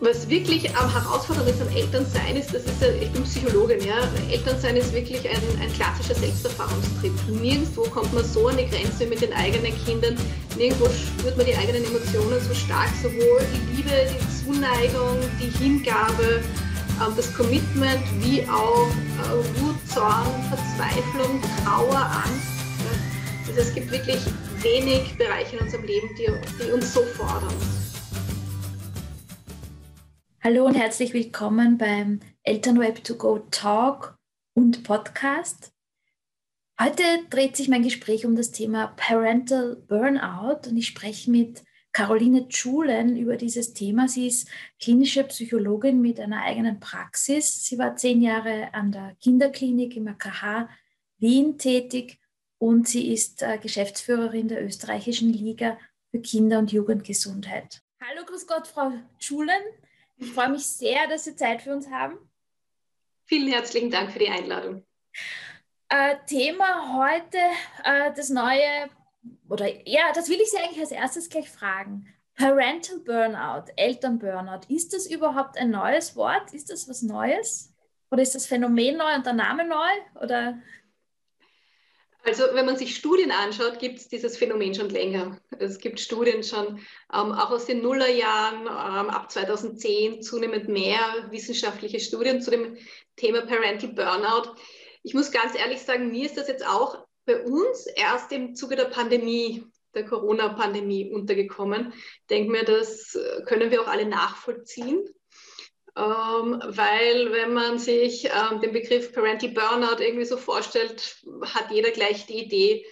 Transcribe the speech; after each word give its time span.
Was 0.00 0.28
wirklich 0.28 0.68
am 0.76 0.92
herausfordernd 0.92 1.48
ist 1.48 1.62
am 1.62 1.74
Elternsein 1.74 2.36
ist, 2.36 2.52
das 2.52 2.64
ist 2.64 2.82
ja, 2.82 2.88
ich 3.00 3.10
bin 3.12 3.24
Psychologin, 3.24 3.80
ja, 3.82 4.06
Elternsein 4.30 4.76
ist 4.76 4.92
wirklich 4.92 5.26
ein, 5.26 5.40
ein 5.58 5.72
klassischer 5.72 6.14
Selbsterfahrungstrip. 6.14 7.12
Nirgendwo 7.28 7.82
kommt 7.84 8.12
man 8.12 8.22
so 8.22 8.46
an 8.48 8.58
die 8.58 8.66
Grenze 8.66 9.06
mit 9.06 9.22
den 9.22 9.32
eigenen 9.32 9.72
Kindern, 9.86 10.18
nirgendwo 10.54 10.86
spürt 10.90 11.34
man 11.38 11.46
die 11.46 11.56
eigenen 11.56 11.82
Emotionen 11.86 12.38
so 12.46 12.52
stark, 12.52 12.90
sowohl 13.02 13.40
die 13.54 13.76
Liebe, 13.76 13.90
die 14.12 14.44
Zuneigung, 14.44 15.16
die 15.40 15.64
Hingabe, 15.64 16.42
ähm, 17.00 17.14
das 17.16 17.32
Commitment, 17.34 18.02
wie 18.20 18.42
auch 18.42 18.88
äh, 18.90 19.60
Wut, 19.60 19.76
Zorn, 19.88 20.26
Verzweiflung, 20.50 21.40
Trauer, 21.64 21.96
Angst. 21.96 22.56
Also 23.48 23.60
es 23.60 23.74
gibt 23.74 23.90
wirklich 23.90 24.20
wenig 24.60 25.16
Bereiche 25.16 25.56
in 25.56 25.62
unserem 25.62 25.86
Leben, 25.86 26.08
die, 26.18 26.26
die 26.62 26.70
uns 26.70 26.92
so 26.92 27.02
fordern. 27.16 27.54
Hallo 30.46 30.64
und 30.64 30.76
herzlich 30.76 31.12
willkommen 31.12 31.76
beim 31.76 32.20
Elternweb 32.44 33.02
to 33.02 33.16
go 33.16 33.40
Talk 33.50 34.16
und 34.54 34.84
Podcast. 34.84 35.72
Heute 36.80 37.02
dreht 37.30 37.56
sich 37.56 37.66
mein 37.66 37.82
Gespräch 37.82 38.24
um 38.24 38.36
das 38.36 38.52
Thema 38.52 38.94
Parental 38.96 39.74
Burnout 39.74 40.68
und 40.68 40.76
ich 40.76 40.86
spreche 40.86 41.32
mit 41.32 41.64
Caroline 41.90 42.46
Schulen 42.48 43.16
über 43.16 43.36
dieses 43.36 43.74
Thema. 43.74 44.06
Sie 44.06 44.28
ist 44.28 44.48
klinische 44.80 45.24
Psychologin 45.24 46.00
mit 46.00 46.20
einer 46.20 46.44
eigenen 46.44 46.78
Praxis. 46.78 47.64
Sie 47.64 47.76
war 47.76 47.96
zehn 47.96 48.22
Jahre 48.22 48.72
an 48.72 48.92
der 48.92 49.16
Kinderklinik 49.20 49.96
im 49.96 50.06
AKH 50.06 50.68
Wien 51.18 51.58
tätig 51.58 52.20
und 52.58 52.86
sie 52.86 53.12
ist 53.12 53.42
äh, 53.42 53.58
Geschäftsführerin 53.58 54.46
der 54.46 54.64
österreichischen 54.64 55.32
Liga 55.32 55.76
für 56.12 56.20
Kinder- 56.20 56.60
und 56.60 56.70
Jugendgesundheit. 56.70 57.82
Hallo, 58.00 58.24
grüß 58.24 58.46
Gott, 58.46 58.68
Frau 58.68 58.92
Schulen. 59.18 59.64
Ich 60.18 60.32
freue 60.32 60.50
mich 60.50 60.66
sehr, 60.66 61.06
dass 61.08 61.24
Sie 61.24 61.36
Zeit 61.36 61.62
für 61.62 61.72
uns 61.72 61.90
haben. 61.90 62.18
Vielen 63.24 63.52
herzlichen 63.52 63.90
Dank 63.90 64.12
für 64.12 64.18
die 64.18 64.28
Einladung. 64.28 64.84
Äh, 65.88 66.16
Thema 66.26 66.96
heute 66.96 67.38
äh, 67.84 68.12
das 68.14 68.30
neue, 68.30 68.88
oder 69.48 69.66
ja, 69.86 70.12
das 70.14 70.28
will 70.28 70.40
ich 70.40 70.50
Sie 70.50 70.58
eigentlich 70.58 70.80
als 70.80 70.90
erstes 70.90 71.28
gleich 71.28 71.50
fragen. 71.50 72.06
Parental 72.34 72.98
Burnout, 73.00 73.70
Elternburnout, 73.76 74.66
ist 74.68 74.92
das 74.92 75.06
überhaupt 75.06 75.56
ein 75.58 75.70
neues 75.70 76.16
Wort? 76.16 76.52
Ist 76.52 76.70
das 76.70 76.88
was 76.88 77.02
Neues? 77.02 77.74
Oder 78.10 78.22
ist 78.22 78.34
das 78.34 78.46
Phänomen 78.46 78.96
neu 78.96 79.14
und 79.14 79.26
der 79.26 79.32
Name 79.32 79.66
neu? 79.66 80.22
Oder? 80.22 80.58
Also 82.26 82.42
wenn 82.54 82.66
man 82.66 82.76
sich 82.76 82.96
Studien 82.96 83.30
anschaut, 83.30 83.78
gibt 83.78 84.00
es 84.00 84.08
dieses 84.08 84.36
Phänomen 84.36 84.74
schon 84.74 84.88
länger. 84.88 85.40
Es 85.60 85.78
gibt 85.78 86.00
Studien 86.00 86.42
schon 86.42 86.78
ähm, 87.14 87.30
auch 87.30 87.52
aus 87.52 87.66
den 87.66 87.82
Nullerjahren, 87.82 88.62
ähm, 88.62 89.10
ab 89.10 89.30
2010 89.30 90.22
zunehmend 90.22 90.68
mehr 90.68 91.28
wissenschaftliche 91.30 92.00
Studien 92.00 92.40
zu 92.40 92.50
dem 92.50 92.78
Thema 93.14 93.42
Parental 93.42 93.90
Burnout. 93.90 94.56
Ich 95.04 95.14
muss 95.14 95.30
ganz 95.30 95.56
ehrlich 95.56 95.82
sagen, 95.82 96.10
mir 96.10 96.26
ist 96.26 96.36
das 96.36 96.48
jetzt 96.48 96.66
auch 96.66 97.06
bei 97.26 97.44
uns 97.44 97.86
erst 97.94 98.32
im 98.32 98.56
Zuge 98.56 98.74
der 98.74 98.86
Pandemie, 98.86 99.64
der 99.94 100.04
Corona-Pandemie 100.04 101.12
untergekommen. 101.12 101.92
Ich 101.92 102.26
denke 102.28 102.50
mir, 102.50 102.64
das 102.64 103.16
können 103.46 103.70
wir 103.70 103.82
auch 103.82 103.86
alle 103.86 104.04
nachvollziehen 104.04 105.04
weil 105.96 107.32
wenn 107.32 107.54
man 107.54 107.78
sich 107.78 108.26
ähm, 108.26 108.60
den 108.60 108.72
Begriff 108.72 109.12
Parental 109.12 109.50
Burnout 109.50 110.02
irgendwie 110.02 110.26
so 110.26 110.36
vorstellt, 110.36 111.16
hat 111.42 111.70
jeder 111.70 111.90
gleich 111.90 112.26
die 112.26 112.44
Idee 112.44 112.86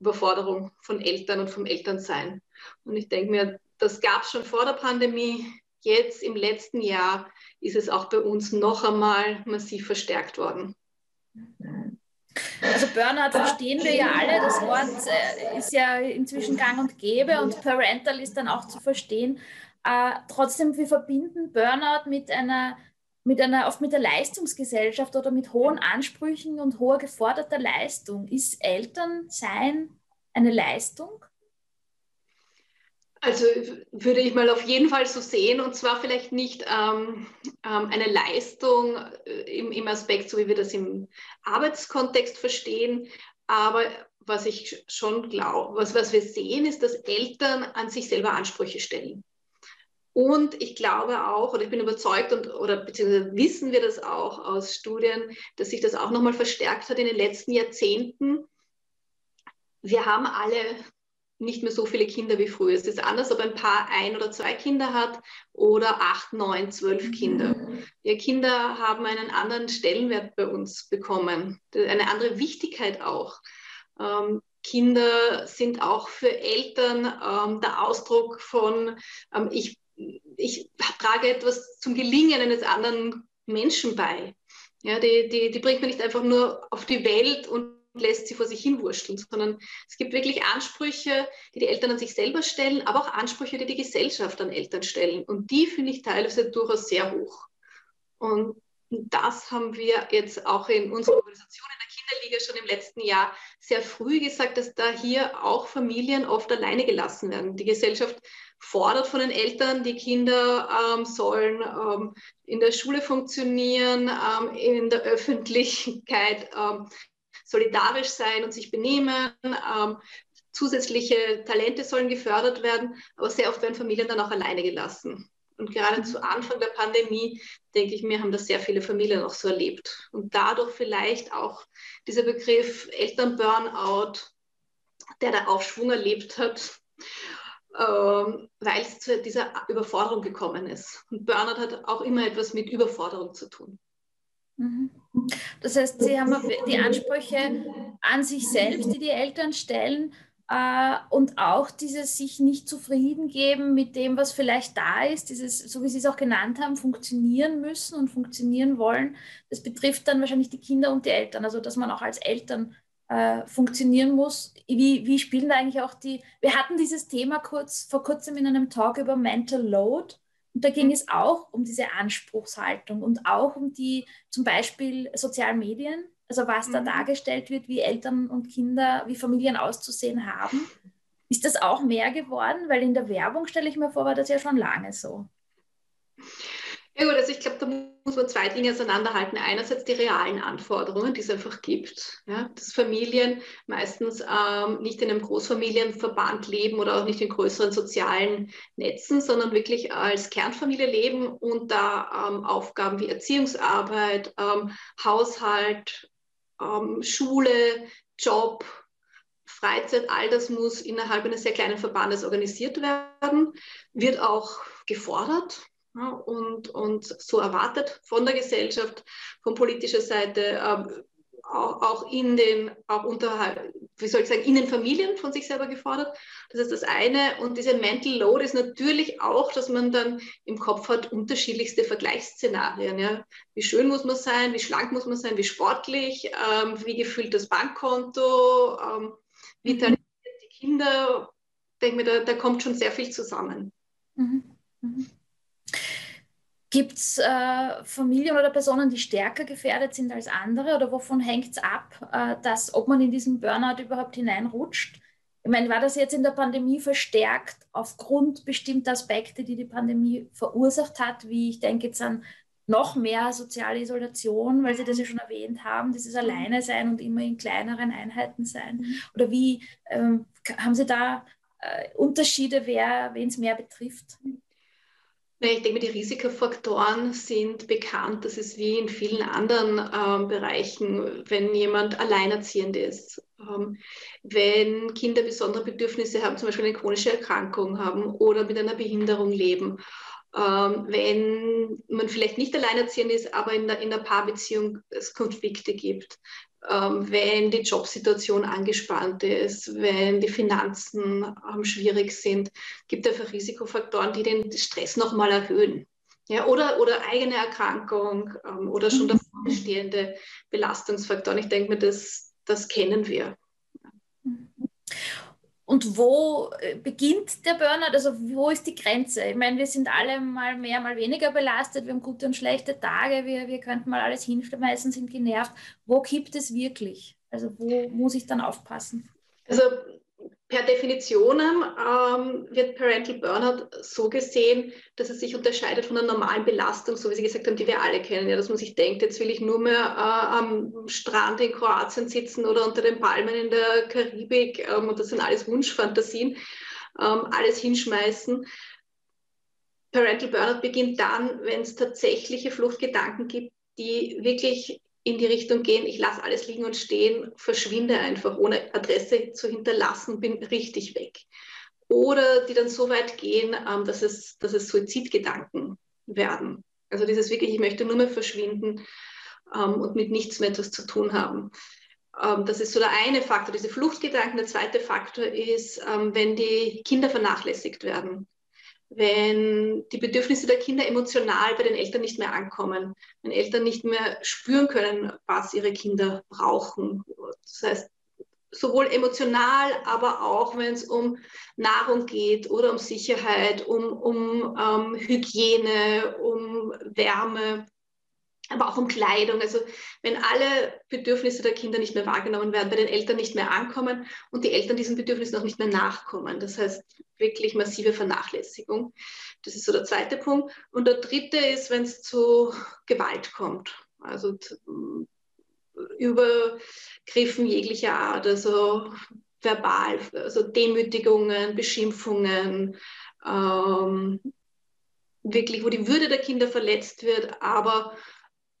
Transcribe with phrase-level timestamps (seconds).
[0.00, 2.42] Überforderung von Eltern und vom Elternsein.
[2.84, 5.46] Und ich denke mir, das gab es schon vor der Pandemie.
[5.80, 10.74] Jetzt im letzten Jahr ist es auch bei uns noch einmal massiv verstärkt worden.
[12.60, 14.40] Also Burnout verstehen wir ja alle.
[14.40, 18.80] Das Wort äh, ist ja inzwischen gang und gäbe und Parental ist dann auch zu
[18.80, 19.38] verstehen.
[19.88, 22.76] Äh, trotzdem, wir verbinden Burnout mit einer,
[23.24, 28.28] mit einer, oft mit der Leistungsgesellschaft oder mit hohen Ansprüchen und hoher geforderter Leistung.
[28.28, 29.98] Ist Elternsein
[30.34, 31.24] eine Leistung?
[33.22, 33.46] Also
[33.90, 37.26] würde ich mal auf jeden Fall so sehen und zwar vielleicht nicht ähm,
[37.64, 38.94] ähm, eine Leistung
[39.24, 41.08] äh, im, im Aspekt, so wie wir das im
[41.44, 43.08] Arbeitskontext verstehen,
[43.46, 43.84] aber
[44.20, 48.80] was ich schon glaube, was, was wir sehen, ist, dass Eltern an sich selber Ansprüche
[48.80, 49.24] stellen.
[50.18, 54.44] Und ich glaube auch, oder ich bin überzeugt und oder beziehungsweise wissen wir das auch
[54.44, 58.44] aus Studien, dass sich das auch nochmal verstärkt hat in den letzten Jahrzehnten.
[59.80, 60.58] Wir haben alle
[61.38, 62.74] nicht mehr so viele Kinder wie früher.
[62.74, 65.20] Es ist anders, ob ein Paar ein oder zwei Kinder hat
[65.52, 67.54] oder acht, neun, zwölf Kinder.
[68.02, 73.38] Die Kinder haben einen anderen Stellenwert bei uns bekommen, eine andere Wichtigkeit auch.
[74.00, 78.98] Ähm, Kinder sind auch für Eltern ähm, der Ausdruck von,
[79.32, 79.78] ähm, ich
[80.36, 84.34] ich trage etwas zum Gelingen eines anderen Menschen bei.
[84.82, 88.34] Ja, die, die, die bringt man nicht einfach nur auf die Welt und lässt sie
[88.34, 89.58] vor sich hinwurschteln, sondern
[89.88, 93.66] es gibt wirklich Ansprüche, die die Eltern an sich selber stellen, aber auch Ansprüche, die
[93.66, 95.24] die Gesellschaft an Eltern stellen.
[95.24, 97.48] Und die finde ich teilweise durchaus sehr hoch.
[98.18, 98.60] Und
[98.90, 103.36] das haben wir jetzt auch in unserer Organisation in der Kinderliga schon im letzten Jahr
[103.60, 107.56] sehr früh gesagt, dass da hier auch Familien oft alleine gelassen werden.
[107.56, 108.16] Die Gesellschaft
[108.60, 112.14] fordert von den Eltern, die Kinder ähm, sollen ähm,
[112.44, 116.88] in der Schule funktionieren, ähm, in der Öffentlichkeit ähm,
[117.44, 119.32] solidarisch sein und sich benehmen.
[119.44, 119.96] Ähm,
[120.52, 125.30] zusätzliche Talente sollen gefördert werden, aber sehr oft werden Familien dann auch alleine gelassen.
[125.56, 127.40] Und gerade zu Anfang der Pandemie,
[127.74, 130.08] denke ich mir, haben das sehr viele Familien auch so erlebt.
[130.12, 131.64] Und dadurch vielleicht auch
[132.06, 134.20] dieser Begriff Elternburnout,
[135.20, 136.78] der da Aufschwung erlebt hat
[137.76, 141.04] ähm, weil es zu dieser Überforderung gekommen ist.
[141.10, 143.78] Und Burnout hat auch immer etwas mit Überforderung zu tun.
[144.56, 144.90] Mhm.
[145.60, 146.34] Das heißt, Sie haben
[146.66, 147.64] die Ansprüche
[148.00, 150.12] an sich selbst, die die Eltern stellen,
[150.50, 155.58] äh, und auch dieses sich nicht zufrieden geben mit dem, was vielleicht da ist, dieses,
[155.58, 159.16] so wie Sie es auch genannt haben, funktionieren müssen und funktionieren wollen.
[159.50, 162.74] Das betrifft dann wahrscheinlich die Kinder und die Eltern, also dass man auch als Eltern
[163.08, 164.54] äh, funktionieren muss.
[164.66, 168.46] Wie, wie spielen da eigentlich auch die, wir hatten dieses Thema kurz, vor kurzem in
[168.46, 170.14] einem Talk über Mental Load
[170.58, 170.92] und da ging mhm.
[170.92, 176.66] es auch um diese Anspruchshaltung und auch um die zum Beispiel sozialen Medien, also was
[176.66, 176.72] mhm.
[176.72, 180.68] da dargestellt wird, wie Eltern und Kinder, wie Familien auszusehen haben.
[181.28, 182.68] Ist das auch mehr geworden?
[182.68, 185.26] Weil in der Werbung, stelle ich mir vor, war das ja schon lange so.
[187.00, 189.38] Ja gut, also ich glaube, da muss man zwei Dinge auseinanderhalten.
[189.38, 195.08] Einerseits die realen Anforderungen, die es einfach gibt, ja, dass Familien meistens ähm, nicht in
[195.08, 201.28] einem Großfamilienverband leben oder auch nicht in größeren sozialen Netzen, sondern wirklich als Kernfamilie leben
[201.28, 204.72] und da ähm, Aufgaben wie Erziehungsarbeit, ähm,
[205.04, 206.10] Haushalt,
[206.60, 207.86] ähm, Schule,
[208.18, 208.64] Job,
[209.46, 213.52] Freizeit, all das muss innerhalb eines sehr kleinen Verbandes organisiert werden,
[213.92, 215.60] wird auch gefordert
[215.98, 219.04] ja, und, und so erwartet von der Gesellschaft,
[219.42, 221.02] von politischer Seite, äh,
[221.42, 225.46] auch, auch, in den, auch unterhalb, wie soll ich sagen, in den Familien von sich
[225.46, 226.16] selber gefordert.
[226.50, 227.38] Das ist das eine.
[227.40, 232.98] Und diese Mental Load ist natürlich auch, dass man dann im Kopf hat unterschiedlichste Vergleichsszenarien.
[232.98, 233.24] Ja.
[233.54, 237.34] Wie schön muss man sein, wie schlank muss man sein, wie sportlich, ähm, wie gefüllt
[237.34, 239.14] das Bankkonto, ähm,
[239.62, 239.78] wie mhm.
[239.78, 241.30] talentiert die Kinder.
[241.74, 243.72] Ich denke mir, da, da kommt schon sehr viel zusammen.
[244.16, 244.44] Mhm.
[244.82, 245.06] Mhm.
[246.70, 251.52] Gibt es äh, Familien oder Personen, die stärker gefährdet sind als andere oder wovon hängt
[251.52, 255.00] es ab, äh, dass, ob man in diesen Burnout überhaupt hineinrutscht?
[255.44, 260.28] Ich meine, war das jetzt in der Pandemie verstärkt aufgrund bestimmter Aspekte, die die Pandemie
[260.34, 262.22] verursacht hat, wie ich denke jetzt an
[262.66, 267.00] noch mehr soziale Isolation, weil Sie das ja schon erwähnt haben, dieses Alleine sein und
[267.00, 268.76] immer in kleineren Einheiten sein?
[268.76, 268.94] Mhm.
[269.14, 270.26] Oder wie ähm,
[270.58, 271.24] haben Sie da
[271.60, 274.18] äh, Unterschiede, wen es mehr betrifft?
[275.40, 278.24] Ich denke, die Risikofaktoren sind bekannt.
[278.24, 283.78] Das ist wie in vielen anderen ähm, Bereichen, wenn jemand alleinerziehend ist, ähm,
[284.24, 289.30] wenn Kinder besondere Bedürfnisse haben, zum Beispiel eine chronische Erkrankung haben oder mit einer Behinderung
[289.30, 289.76] leben.
[290.34, 295.72] Ähm, wenn man vielleicht nicht alleinerziehend ist, aber in der, in der Paarbeziehung es Konflikte
[295.72, 296.18] gibt,
[296.60, 302.50] wenn die Jobsituation angespannt ist, wenn die Finanzen ähm, schwierig sind,
[302.88, 305.86] gibt es einfach Risikofaktoren, die den Stress nochmal erhöhen.
[306.28, 310.16] Ja, oder, oder eigene Erkrankung ähm, oder schon davor bestehende
[310.50, 311.38] Belastungsfaktoren.
[311.38, 313.36] Ich denke mir, das, das kennen wir.
[315.68, 317.92] Und wo äh, beginnt der Burnout?
[317.92, 319.22] Also wo ist die Grenze?
[319.24, 322.80] Ich meine, wir sind alle mal mehr, mal weniger belastet, wir haben gute und schlechte
[322.80, 325.52] Tage, wir, wir könnten mal alles hinschmeißen, sind genervt.
[325.84, 327.18] Wo kippt es wirklich?
[327.30, 329.10] Also wo muss ich dann aufpassen?
[329.46, 329.60] Also
[330.48, 336.46] Per Definition ähm, wird Parental Burnout so gesehen, dass es sich unterscheidet von einer normalen
[336.46, 338.30] Belastung, so wie Sie gesagt haben, die wir alle kennen.
[338.30, 342.08] Ja, dass man sich denkt, jetzt will ich nur mehr äh, am Strand in Kroatien
[342.08, 346.36] sitzen oder unter den Palmen in der Karibik ähm, und das sind alles Wunschfantasien,
[346.98, 348.46] ähm, alles hinschmeißen.
[349.92, 355.86] Parental Burnout beginnt dann, wenn es tatsächliche Fluchtgedanken gibt, die wirklich in die Richtung gehen,
[355.86, 361.20] ich lasse alles liegen und stehen, verschwinde einfach, ohne Adresse zu hinterlassen, bin richtig weg.
[361.88, 366.62] Oder die dann so weit gehen, ähm, dass, es, dass es Suizidgedanken werden.
[366.90, 368.86] Also dieses wirklich, ich möchte nur mehr verschwinden
[369.54, 371.50] ähm, und mit nichts mehr etwas zu tun haben.
[372.22, 374.36] Ähm, das ist so der eine Faktor, diese Fluchtgedanken.
[374.36, 378.28] Der zweite Faktor ist, wenn die Kinder vernachlässigt werden
[378.90, 383.84] wenn die Bedürfnisse der Kinder emotional bei den Eltern nicht mehr ankommen, wenn Eltern nicht
[383.84, 387.04] mehr spüren können, was ihre Kinder brauchen.
[387.42, 387.90] Das heißt,
[388.50, 391.18] sowohl emotional, aber auch wenn es um
[391.56, 397.66] Nahrung geht oder um Sicherheit, um, um ähm, Hygiene, um Wärme,
[398.48, 399.40] aber auch um Kleidung.
[399.40, 399.58] Also
[400.02, 404.06] wenn alle Bedürfnisse der Kinder nicht mehr wahrgenommen werden, bei den Eltern nicht mehr ankommen
[404.30, 406.40] und die Eltern diesen Bedürfnissen auch nicht mehr nachkommen.
[406.40, 406.82] Das heißt
[407.18, 408.94] wirklich massive Vernachlässigung.
[409.42, 410.52] Das ist so der zweite Punkt.
[410.70, 412.52] Und der dritte ist, wenn es zu
[412.86, 413.74] Gewalt kommt.
[414.00, 414.38] Also
[415.98, 418.92] Übergriffen jeglicher Art, also
[419.40, 422.76] verbal, also Demütigungen, Beschimpfungen,
[423.24, 424.20] ähm,
[425.22, 427.96] wirklich, wo die Würde der Kinder verletzt wird, aber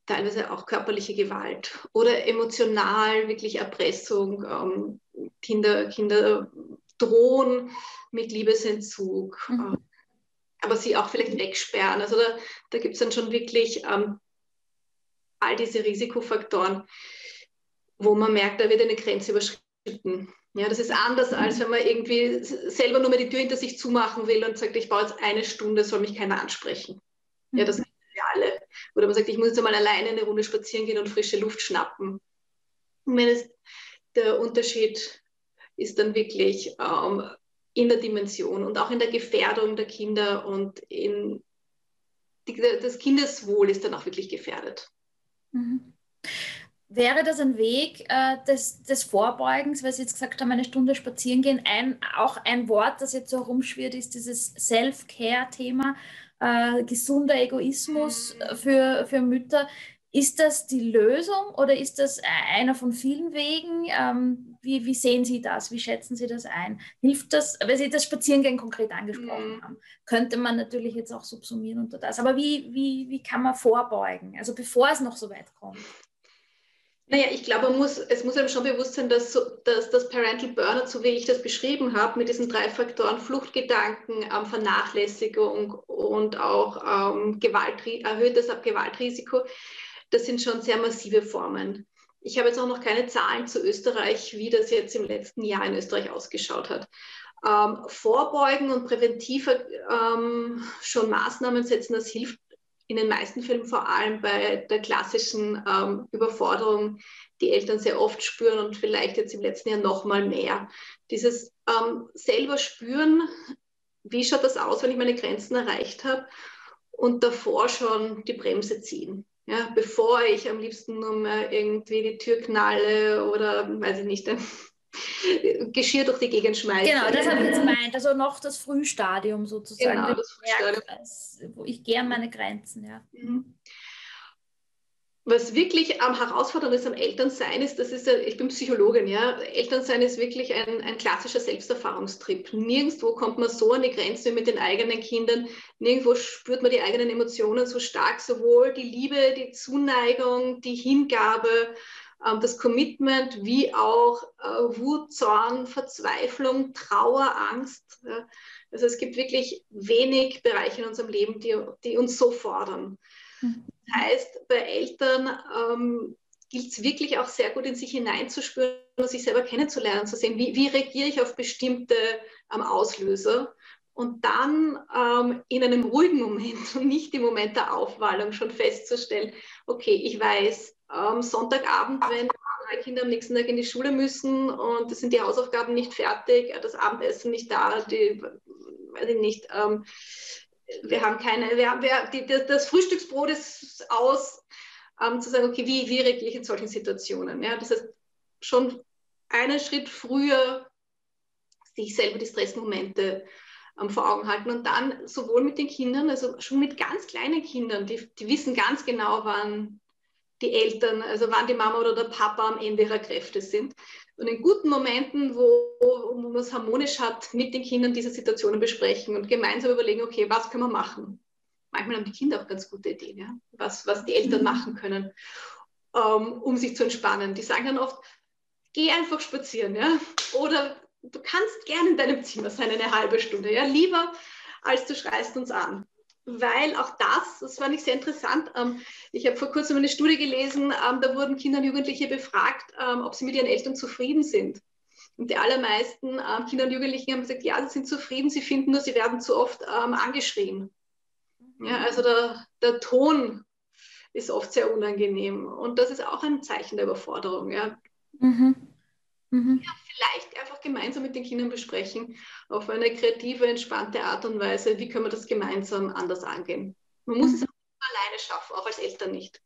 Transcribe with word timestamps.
teilweise 0.08 0.50
auch 0.50 0.66
körperliche 0.66 1.14
Gewalt 1.14 1.78
oder 1.92 2.26
emotional 2.26 3.28
wirklich 3.28 3.56
Erpressung. 3.56 4.44
Ähm, 4.44 5.00
Kinder, 5.42 5.88
Kinder 5.88 6.50
drohen 6.96 7.70
mit 8.10 8.32
Liebesentzug, 8.32 9.38
mhm. 9.48 9.74
äh, 9.74 10.64
aber 10.64 10.76
sie 10.76 10.96
auch 10.96 11.08
vielleicht 11.10 11.38
wegsperren. 11.38 12.00
Also 12.00 12.16
da, 12.16 12.38
da 12.70 12.78
gibt 12.78 12.94
es 12.94 13.00
dann 13.00 13.12
schon 13.12 13.30
wirklich 13.30 13.84
ähm, 13.84 14.18
all 15.40 15.56
diese 15.56 15.84
Risikofaktoren, 15.84 16.84
wo 17.98 18.14
man 18.14 18.32
merkt, 18.32 18.60
da 18.60 18.68
wird 18.68 18.80
eine 18.80 18.96
Grenze 18.96 19.32
überschritten. 19.32 20.32
Ja, 20.54 20.68
das 20.68 20.78
ist 20.78 20.90
anders, 20.90 21.32
als 21.32 21.60
wenn 21.60 21.70
man 21.70 21.86
irgendwie 21.86 22.42
selber 22.42 22.98
nur 22.98 23.10
mal 23.10 23.18
die 23.18 23.28
Tür 23.28 23.40
hinter 23.40 23.56
sich 23.56 23.78
zumachen 23.78 24.26
will 24.26 24.44
und 24.44 24.58
sagt, 24.58 24.74
ich 24.74 24.88
baue 24.88 25.02
jetzt 25.02 25.14
eine 25.22 25.44
Stunde, 25.44 25.84
soll 25.84 26.00
mich 26.00 26.16
keiner 26.16 26.40
ansprechen. 26.40 27.00
Ja, 27.52 27.64
das 27.64 27.78
alle. 27.78 27.87
Oder 28.98 29.06
man 29.06 29.14
sagt, 29.14 29.28
ich 29.28 29.38
muss 29.38 29.46
jetzt 29.46 29.62
mal 29.62 29.72
alleine 29.72 30.08
eine 30.08 30.24
Runde 30.24 30.42
spazieren 30.42 30.84
gehen 30.84 30.98
und 30.98 31.08
frische 31.08 31.38
Luft 31.38 31.60
schnappen. 31.60 32.20
Und 33.04 33.16
wenn 33.16 33.28
es, 33.28 33.48
der 34.16 34.40
Unterschied 34.40 35.22
ist 35.76 36.00
dann 36.00 36.16
wirklich 36.16 36.74
ähm, 36.80 37.22
in 37.74 37.88
der 37.88 37.98
Dimension 37.98 38.64
und 38.64 38.76
auch 38.76 38.90
in 38.90 38.98
der 38.98 39.12
Gefährdung 39.12 39.76
der 39.76 39.86
Kinder 39.86 40.44
und 40.46 40.80
in 40.88 41.44
die, 42.48 42.56
das 42.56 42.98
Kindeswohl 42.98 43.70
ist 43.70 43.84
dann 43.84 43.94
auch 43.94 44.04
wirklich 44.04 44.28
gefährdet. 44.28 44.90
Mhm. 45.52 45.94
wäre 46.88 47.22
das 47.22 47.38
ein 47.38 47.56
Weg 47.56 48.04
äh, 48.08 48.38
des, 48.48 48.82
des 48.82 49.04
Vorbeugens, 49.04 49.84
weil 49.84 49.92
Sie 49.92 50.02
jetzt 50.02 50.14
gesagt 50.14 50.40
haben, 50.40 50.50
eine 50.50 50.64
Stunde 50.64 50.96
spazieren 50.96 51.42
gehen. 51.42 51.62
Ein, 51.64 52.00
auch 52.16 52.36
ein 52.38 52.68
Wort, 52.68 53.00
das 53.00 53.12
jetzt 53.12 53.30
so 53.30 53.38
herumschwirrt, 53.38 53.94
ist 53.94 54.14
dieses 54.14 54.54
Self-Care-Thema, 54.58 55.94
äh, 56.40 56.84
gesunder 56.84 57.36
Egoismus 57.36 58.36
für, 58.54 59.06
für 59.06 59.20
Mütter. 59.20 59.68
Ist 60.10 60.40
das 60.40 60.66
die 60.66 60.90
Lösung 60.90 61.54
oder 61.56 61.76
ist 61.76 61.98
das 61.98 62.18
einer 62.54 62.74
von 62.74 62.92
vielen 62.92 63.34
Wegen? 63.34 63.86
Ähm, 63.88 64.56
wie, 64.62 64.86
wie, 64.86 64.94
sehen 64.94 65.24
Sie 65.24 65.42
das? 65.42 65.70
Wie 65.70 65.78
schätzen 65.78 66.16
Sie 66.16 66.26
das 66.26 66.46
ein? 66.46 66.80
Hilft 67.02 67.34
das, 67.34 67.58
weil 67.62 67.76
Sie 67.76 67.90
das 67.90 68.04
Spazierengehen 68.04 68.56
konkret 68.56 68.90
angesprochen 68.90 69.56
mhm. 69.56 69.62
haben, 69.62 69.76
könnte 70.06 70.38
man 70.38 70.56
natürlich 70.56 70.94
jetzt 70.94 71.12
auch 71.12 71.24
subsumieren 71.24 71.80
unter 71.80 71.98
das. 71.98 72.18
Aber 72.18 72.36
wie, 72.36 72.72
wie, 72.72 73.06
wie 73.10 73.22
kann 73.22 73.42
man 73.42 73.54
vorbeugen, 73.54 74.34
also 74.38 74.54
bevor 74.54 74.88
es 74.90 75.00
noch 75.00 75.16
so 75.16 75.28
weit 75.28 75.54
kommt? 75.56 75.78
Naja, 77.10 77.26
ich 77.30 77.42
glaube, 77.42 77.70
muss, 77.70 77.96
es 77.96 78.22
muss 78.22 78.36
einem 78.36 78.50
schon 78.50 78.64
bewusst 78.64 78.94
sein, 78.94 79.08
dass, 79.08 79.32
dass 79.64 79.88
das 79.88 80.10
Parental 80.10 80.50
Burnout, 80.50 80.88
so 80.88 81.02
wie 81.02 81.08
ich 81.08 81.24
das 81.24 81.42
beschrieben 81.42 81.96
habe, 81.96 82.18
mit 82.18 82.28
diesen 82.28 82.50
drei 82.50 82.68
Faktoren 82.68 83.18
Fluchtgedanken, 83.18 84.24
ähm, 84.24 84.44
Vernachlässigung 84.44 85.72
und 85.86 86.38
auch 86.38 87.16
ähm, 87.16 87.40
Gewalt, 87.40 87.86
erhöhtes 87.86 88.48
Gewaltrisiko, 88.62 89.40
das 90.10 90.26
sind 90.26 90.42
schon 90.42 90.60
sehr 90.60 90.76
massive 90.76 91.22
Formen. 91.22 91.86
Ich 92.20 92.36
habe 92.36 92.48
jetzt 92.48 92.58
auch 92.58 92.68
noch 92.68 92.80
keine 92.80 93.06
Zahlen 93.06 93.46
zu 93.46 93.62
Österreich, 93.62 94.36
wie 94.36 94.50
das 94.50 94.70
jetzt 94.70 94.94
im 94.94 95.04
letzten 95.04 95.44
Jahr 95.44 95.64
in 95.64 95.76
Österreich 95.76 96.10
ausgeschaut 96.10 96.68
hat. 96.68 96.88
Ähm, 97.46 97.84
vorbeugen 97.86 98.70
und 98.70 98.86
präventiv 98.86 99.48
ähm, 99.48 100.62
schon 100.82 101.08
Maßnahmen 101.08 101.62
setzen, 101.64 101.94
das 101.94 102.08
hilft 102.08 102.38
in 102.88 102.96
den 102.96 103.08
meisten 103.08 103.42
Fällen 103.42 103.66
vor 103.66 103.88
allem 103.88 104.20
bei 104.22 104.66
der 104.68 104.80
klassischen 104.80 105.62
ähm, 105.68 106.08
Überforderung, 106.10 106.98
die 107.40 107.52
Eltern 107.52 107.78
sehr 107.78 108.00
oft 108.00 108.22
spüren 108.22 108.66
und 108.66 108.76
vielleicht 108.76 109.18
jetzt 109.18 109.34
im 109.34 109.42
letzten 109.42 109.68
Jahr 109.68 109.78
noch 109.78 110.04
mal 110.04 110.26
mehr. 110.26 110.68
Dieses 111.10 111.52
ähm, 111.68 112.08
selber 112.14 112.56
spüren, 112.56 113.28
wie 114.04 114.24
schaut 114.24 114.42
das 114.42 114.56
aus, 114.56 114.82
wenn 114.82 114.90
ich 114.90 114.96
meine 114.96 115.14
Grenzen 115.14 115.54
erreicht 115.54 116.04
habe 116.04 116.26
und 116.90 117.22
davor 117.22 117.68
schon 117.68 118.24
die 118.24 118.32
Bremse 118.32 118.80
ziehen. 118.80 119.26
Ja, 119.46 119.70
bevor 119.74 120.22
ich 120.22 120.48
am 120.48 120.58
liebsten 120.58 121.00
nur 121.00 121.12
mal 121.12 121.52
irgendwie 121.52 122.02
die 122.02 122.18
Tür 122.18 122.38
knalle 122.38 123.30
oder, 123.30 123.80
weiß 123.80 124.00
ich 124.00 124.04
nicht, 124.04 124.28
Geschirr 125.72 126.04
durch 126.04 126.18
die 126.18 126.30
Gegend 126.30 126.56
schmeißen. 126.56 126.86
Genau, 126.86 127.10
das 127.10 127.26
habe 127.26 127.40
ich 127.40 127.46
jetzt 127.46 127.60
gemeint. 127.60 127.94
Also 127.94 128.14
noch 128.14 128.40
das 128.40 128.58
Frühstadium 128.58 129.46
sozusagen. 129.46 129.96
Genau, 129.96 130.14
das 130.14 130.32
Frühstadium. 130.32 131.56
wo 131.56 131.64
ich 131.64 131.82
gehe 131.84 132.00
an 132.00 132.08
meine 132.08 132.30
Grenzen, 132.30 132.84
ja. 132.84 133.02
Mhm. 133.12 133.54
Was 135.30 135.54
wirklich 135.54 136.00
am 136.00 136.16
herausfordernd 136.16 136.74
ist 136.74 136.86
am 136.86 136.94
Elternsein 136.94 137.60
ist, 137.60 137.78
das 137.78 137.92
ist 137.92 138.06
ja, 138.06 138.14
ich 138.14 138.38
bin 138.38 138.48
Psychologin, 138.48 139.06
ja. 139.06 139.38
Elternsein 139.38 140.00
ist 140.00 140.16
wirklich 140.16 140.54
ein, 140.54 140.80
ein 140.80 140.96
klassischer 140.96 141.38
Selbsterfahrungstrip. 141.38 142.54
Nirgendwo 142.54 143.14
kommt 143.14 143.36
man 143.36 143.50
so 143.50 143.74
an 143.74 143.82
die 143.82 143.90
Grenze 143.90 144.32
mit 144.32 144.46
den 144.46 144.56
eigenen 144.56 145.00
Kindern. 145.00 145.46
Nirgendwo 145.80 146.14
spürt 146.14 146.62
man 146.62 146.70
die 146.70 146.80
eigenen 146.80 147.10
Emotionen 147.10 147.66
so 147.66 147.78
stark, 147.78 148.22
sowohl 148.22 148.72
die 148.72 148.84
Liebe, 148.84 149.34
die 149.36 149.52
Zuneigung, 149.52 150.62
die 150.62 150.76
Hingabe 150.76 151.74
das 152.40 152.58
Commitment 152.58 153.44
wie 153.44 153.72
auch 153.74 154.22
äh, 154.40 154.78
Wut, 154.78 155.12
Zorn, 155.12 155.66
Verzweiflung, 155.66 156.72
Trauer, 156.74 157.34
Angst. 157.52 158.00
Also 158.72 158.86
es 158.86 158.98
gibt 158.98 159.16
wirklich 159.16 159.64
wenig 159.70 160.42
Bereiche 160.42 160.82
in 160.82 160.88
unserem 160.88 161.10
Leben, 161.10 161.40
die, 161.40 161.56
die 161.84 161.96
uns 161.96 162.18
so 162.18 162.30
fordern. 162.30 162.98
Mhm. 163.40 163.64
Das 163.86 164.02
heißt, 164.02 164.48
bei 164.48 164.56
Eltern 164.56 165.38
ähm, 165.56 166.16
gilt 166.50 166.72
es 166.72 166.82
wirklich 166.82 167.18
auch 167.18 167.28
sehr 167.28 167.50
gut 167.50 167.66
in 167.66 167.74
sich 167.74 167.90
hineinzuspüren 167.92 168.78
und 168.96 169.08
sich 169.08 169.22
selber 169.22 169.42
kennenzulernen, 169.42 170.06
zu 170.06 170.16
sehen, 170.16 170.38
wie, 170.38 170.54
wie 170.54 170.68
reagiere 170.68 171.08
ich 171.08 171.20
auf 171.20 171.36
bestimmte 171.36 171.94
ähm, 172.52 172.62
Auslöser 172.62 173.54
und 173.98 174.24
dann 174.24 174.78
ähm, 174.94 175.42
in 175.48 175.64
einem 175.64 175.82
ruhigen 175.82 176.20
Moment 176.20 176.56
und 176.76 176.86
nicht 176.86 177.12
im 177.14 177.22
Moment 177.22 177.56
der 177.56 177.74
Aufwallung 177.74 178.30
schon 178.30 178.52
festzustellen, 178.52 179.32
okay, 179.66 179.90
ich 179.90 180.20
weiß, 180.20 180.76
ähm, 180.94 181.20
Sonntagabend, 181.20 182.04
wenn 182.08 182.28
drei 182.28 182.76
Kinder 182.76 183.02
am 183.02 183.08
nächsten 183.08 183.34
Tag 183.34 183.48
in 183.48 183.56
die 183.56 183.64
Schule 183.64 183.90
müssen 183.90 184.50
und 184.50 184.92
es 184.92 185.00
sind 185.00 185.12
die 185.12 185.20
Hausaufgaben 185.20 185.74
nicht 185.74 185.94
fertig, 185.94 186.54
äh, 186.54 186.60
das 186.60 186.76
Abendessen 186.76 187.32
nicht 187.32 187.50
da, 187.50 187.80
die, 187.80 188.22
weiß 188.22 189.08
ich 189.08 189.18
nicht, 189.18 189.48
ähm, 189.52 189.84
wir 190.84 191.00
haben 191.00 191.18
keine, 191.18 191.56
wir 191.56 191.68
haben, 191.68 191.82
wir, 191.82 192.08
die, 192.12 192.24
das 192.24 192.68
Frühstücksbrot 192.68 193.30
ist 193.30 193.84
aus, 193.90 194.44
ähm, 195.04 195.20
zu 195.20 195.28
sagen, 195.28 195.48
okay, 195.48 195.66
wie, 195.66 195.88
wie 195.88 196.02
reagiere 196.02 196.28
ich 196.28 196.36
in 196.36 196.44
solchen 196.44 196.68
Situationen? 196.68 197.42
Ja? 197.42 197.56
Das 197.56 197.72
heißt, 197.72 197.88
schon 198.42 198.80
einen 199.28 199.58
Schritt 199.58 199.88
früher 199.88 200.70
sich 201.74 201.96
selber 201.96 202.18
die 202.18 202.26
Stressmomente 202.26 203.26
vor 203.88 204.12
Augen 204.12 204.26
halten 204.26 204.50
und 204.50 204.66
dann 204.66 205.06
sowohl 205.06 205.44
mit 205.44 205.58
den 205.58 205.68
Kindern, 205.68 206.10
also 206.10 206.40
schon 206.40 206.58
mit 206.58 206.76
ganz 206.76 207.06
kleinen 207.06 207.42
Kindern, 207.42 207.86
die, 207.86 208.08
die 208.18 208.28
wissen 208.28 208.54
ganz 208.54 208.84
genau, 208.84 209.24
wann 209.24 209.80
die 210.42 210.52
Eltern, 210.52 211.02
also 211.02 211.30
wann 211.30 211.46
die 211.46 211.54
Mama 211.54 211.78
oder 211.80 211.94
der 211.94 212.04
Papa 212.04 212.48
am 212.48 212.58
Ende 212.58 212.82
ihrer 212.84 212.98
Kräfte 212.98 213.40
sind. 213.40 213.74
Und 214.16 214.28
in 214.28 214.42
guten 214.42 214.68
Momenten, 214.68 215.36
wo, 215.36 215.76
wo 215.80 216.14
man 216.14 216.36
es 216.36 216.52
harmonisch 216.52 216.98
hat, 216.98 217.32
mit 217.34 217.54
den 217.54 217.62
Kindern 217.62 217.94
diese 217.94 218.10
Situationen 218.10 218.60
besprechen 218.60 219.16
und 219.16 219.28
gemeinsam 219.28 219.72
überlegen, 219.72 220.02
okay, 220.02 220.28
was 220.28 220.50
können 220.50 220.64
wir 220.64 220.68
machen? 220.68 221.20
Manchmal 221.70 221.96
haben 221.96 222.04
die 222.04 222.12
Kinder 222.12 222.40
auch 222.40 222.48
ganz 222.48 222.70
gute 222.70 222.90
Ideen, 222.90 223.18
ja? 223.18 223.34
was, 223.52 223.86
was 223.86 224.04
die 224.04 224.14
Eltern 224.14 224.40
mhm. 224.40 224.44
machen 224.44 224.74
können, 224.74 225.12
ähm, 225.94 226.42
um 226.42 226.56
sich 226.56 226.76
zu 226.76 226.84
entspannen. 226.84 227.34
Die 227.34 227.42
sagen 227.42 227.66
dann 227.66 227.78
oft, 227.78 227.98
geh 228.72 228.90
einfach 228.90 229.20
spazieren, 229.20 229.74
ja? 229.74 229.98
oder 230.34 230.76
du 231.02 231.20
kannst 231.22 231.66
gerne 231.66 231.90
in 231.90 231.96
deinem 231.96 232.24
Zimmer 232.24 232.50
sein, 232.50 232.70
eine 232.70 232.90
halbe 232.90 233.20
Stunde, 233.20 233.52
ja, 233.52 233.64
lieber 233.64 234.12
als 234.62 234.86
du 234.86 234.94
schreist 234.94 235.36
uns 235.36 235.50
an 235.50 235.86
weil 236.28 236.76
auch 236.76 236.90
das, 236.98 237.38
das 237.40 237.56
fand 237.56 237.74
ich 237.74 237.82
sehr 237.82 237.94
interessant. 237.94 238.50
Ähm, 238.54 238.80
ich 239.12 239.26
habe 239.26 239.36
vor 239.36 239.50
kurzem 239.50 239.76
eine 239.76 239.88
Studie 239.88 240.18
gelesen, 240.18 240.72
ähm, 240.72 241.00
da 241.00 241.14
wurden 241.14 241.36
Kinder 241.36 241.58
und 241.58 241.64
Jugendliche 241.64 242.06
befragt, 242.06 242.72
ähm, 242.78 243.02
ob 243.04 243.14
sie 243.14 243.24
mit 243.24 243.34
ihren 243.34 243.46
Eltern 243.46 243.74
zufrieden 243.74 244.22
sind. 244.22 244.60
Und 245.16 245.30
die 245.30 245.36
allermeisten 245.36 246.20
Kinder 246.48 246.64
und 246.64 246.70
Jugendlichen 246.70 247.12
haben 247.12 247.22
gesagt, 247.22 247.42
ja, 247.42 247.60
sie 247.62 247.72
sind 247.72 247.88
zufrieden, 247.88 248.30
sie 248.30 248.40
finden 248.40 248.70
nur, 248.70 248.80
sie 248.80 248.94
werden 248.94 249.20
zu 249.20 249.36
oft 249.36 249.66
angeschrien. 249.66 250.70
Ja, 251.60 251.78
also 251.78 252.02
der, 252.02 252.46
der 252.62 252.78
Ton 252.78 253.44
ist 254.12 254.30
oft 254.30 254.52
sehr 254.52 254.72
unangenehm. 254.72 255.44
Und 255.48 255.80
das 255.80 255.90
ist 255.90 256.06
auch 256.06 256.22
ein 256.22 256.44
Zeichen 256.44 256.76
der 256.76 256.86
Überforderung. 256.86 257.50
Ja. 257.50 257.76
Mhm. 258.20 258.67
Mhm. 259.30 259.60
Ja, 259.62 259.70
vielleicht 259.94 260.40
einfach 260.40 260.60
gemeinsam 260.60 261.02
mit 261.02 261.14
den 261.14 261.24
Kindern 261.24 261.50
besprechen, 261.50 262.16
auf 262.48 262.68
eine 262.70 262.94
kreative, 262.94 263.46
entspannte 263.46 264.02
Art 264.02 264.24
und 264.24 264.38
Weise, 264.38 264.78
wie 264.78 264.88
können 264.88 265.04
wir 265.04 265.10
das 265.10 265.26
gemeinsam 265.26 265.90
anders 265.90 266.24
angehen. 266.24 266.74
Man 267.04 267.18
muss 267.18 267.30
mhm. 267.30 267.36
es 267.36 267.42
auch 267.42 267.48
alleine 267.90 268.18
schaffen, 268.18 268.56
auch 268.56 268.66
als 268.66 268.78
Eltern 268.78 269.12
nicht. 269.12 269.40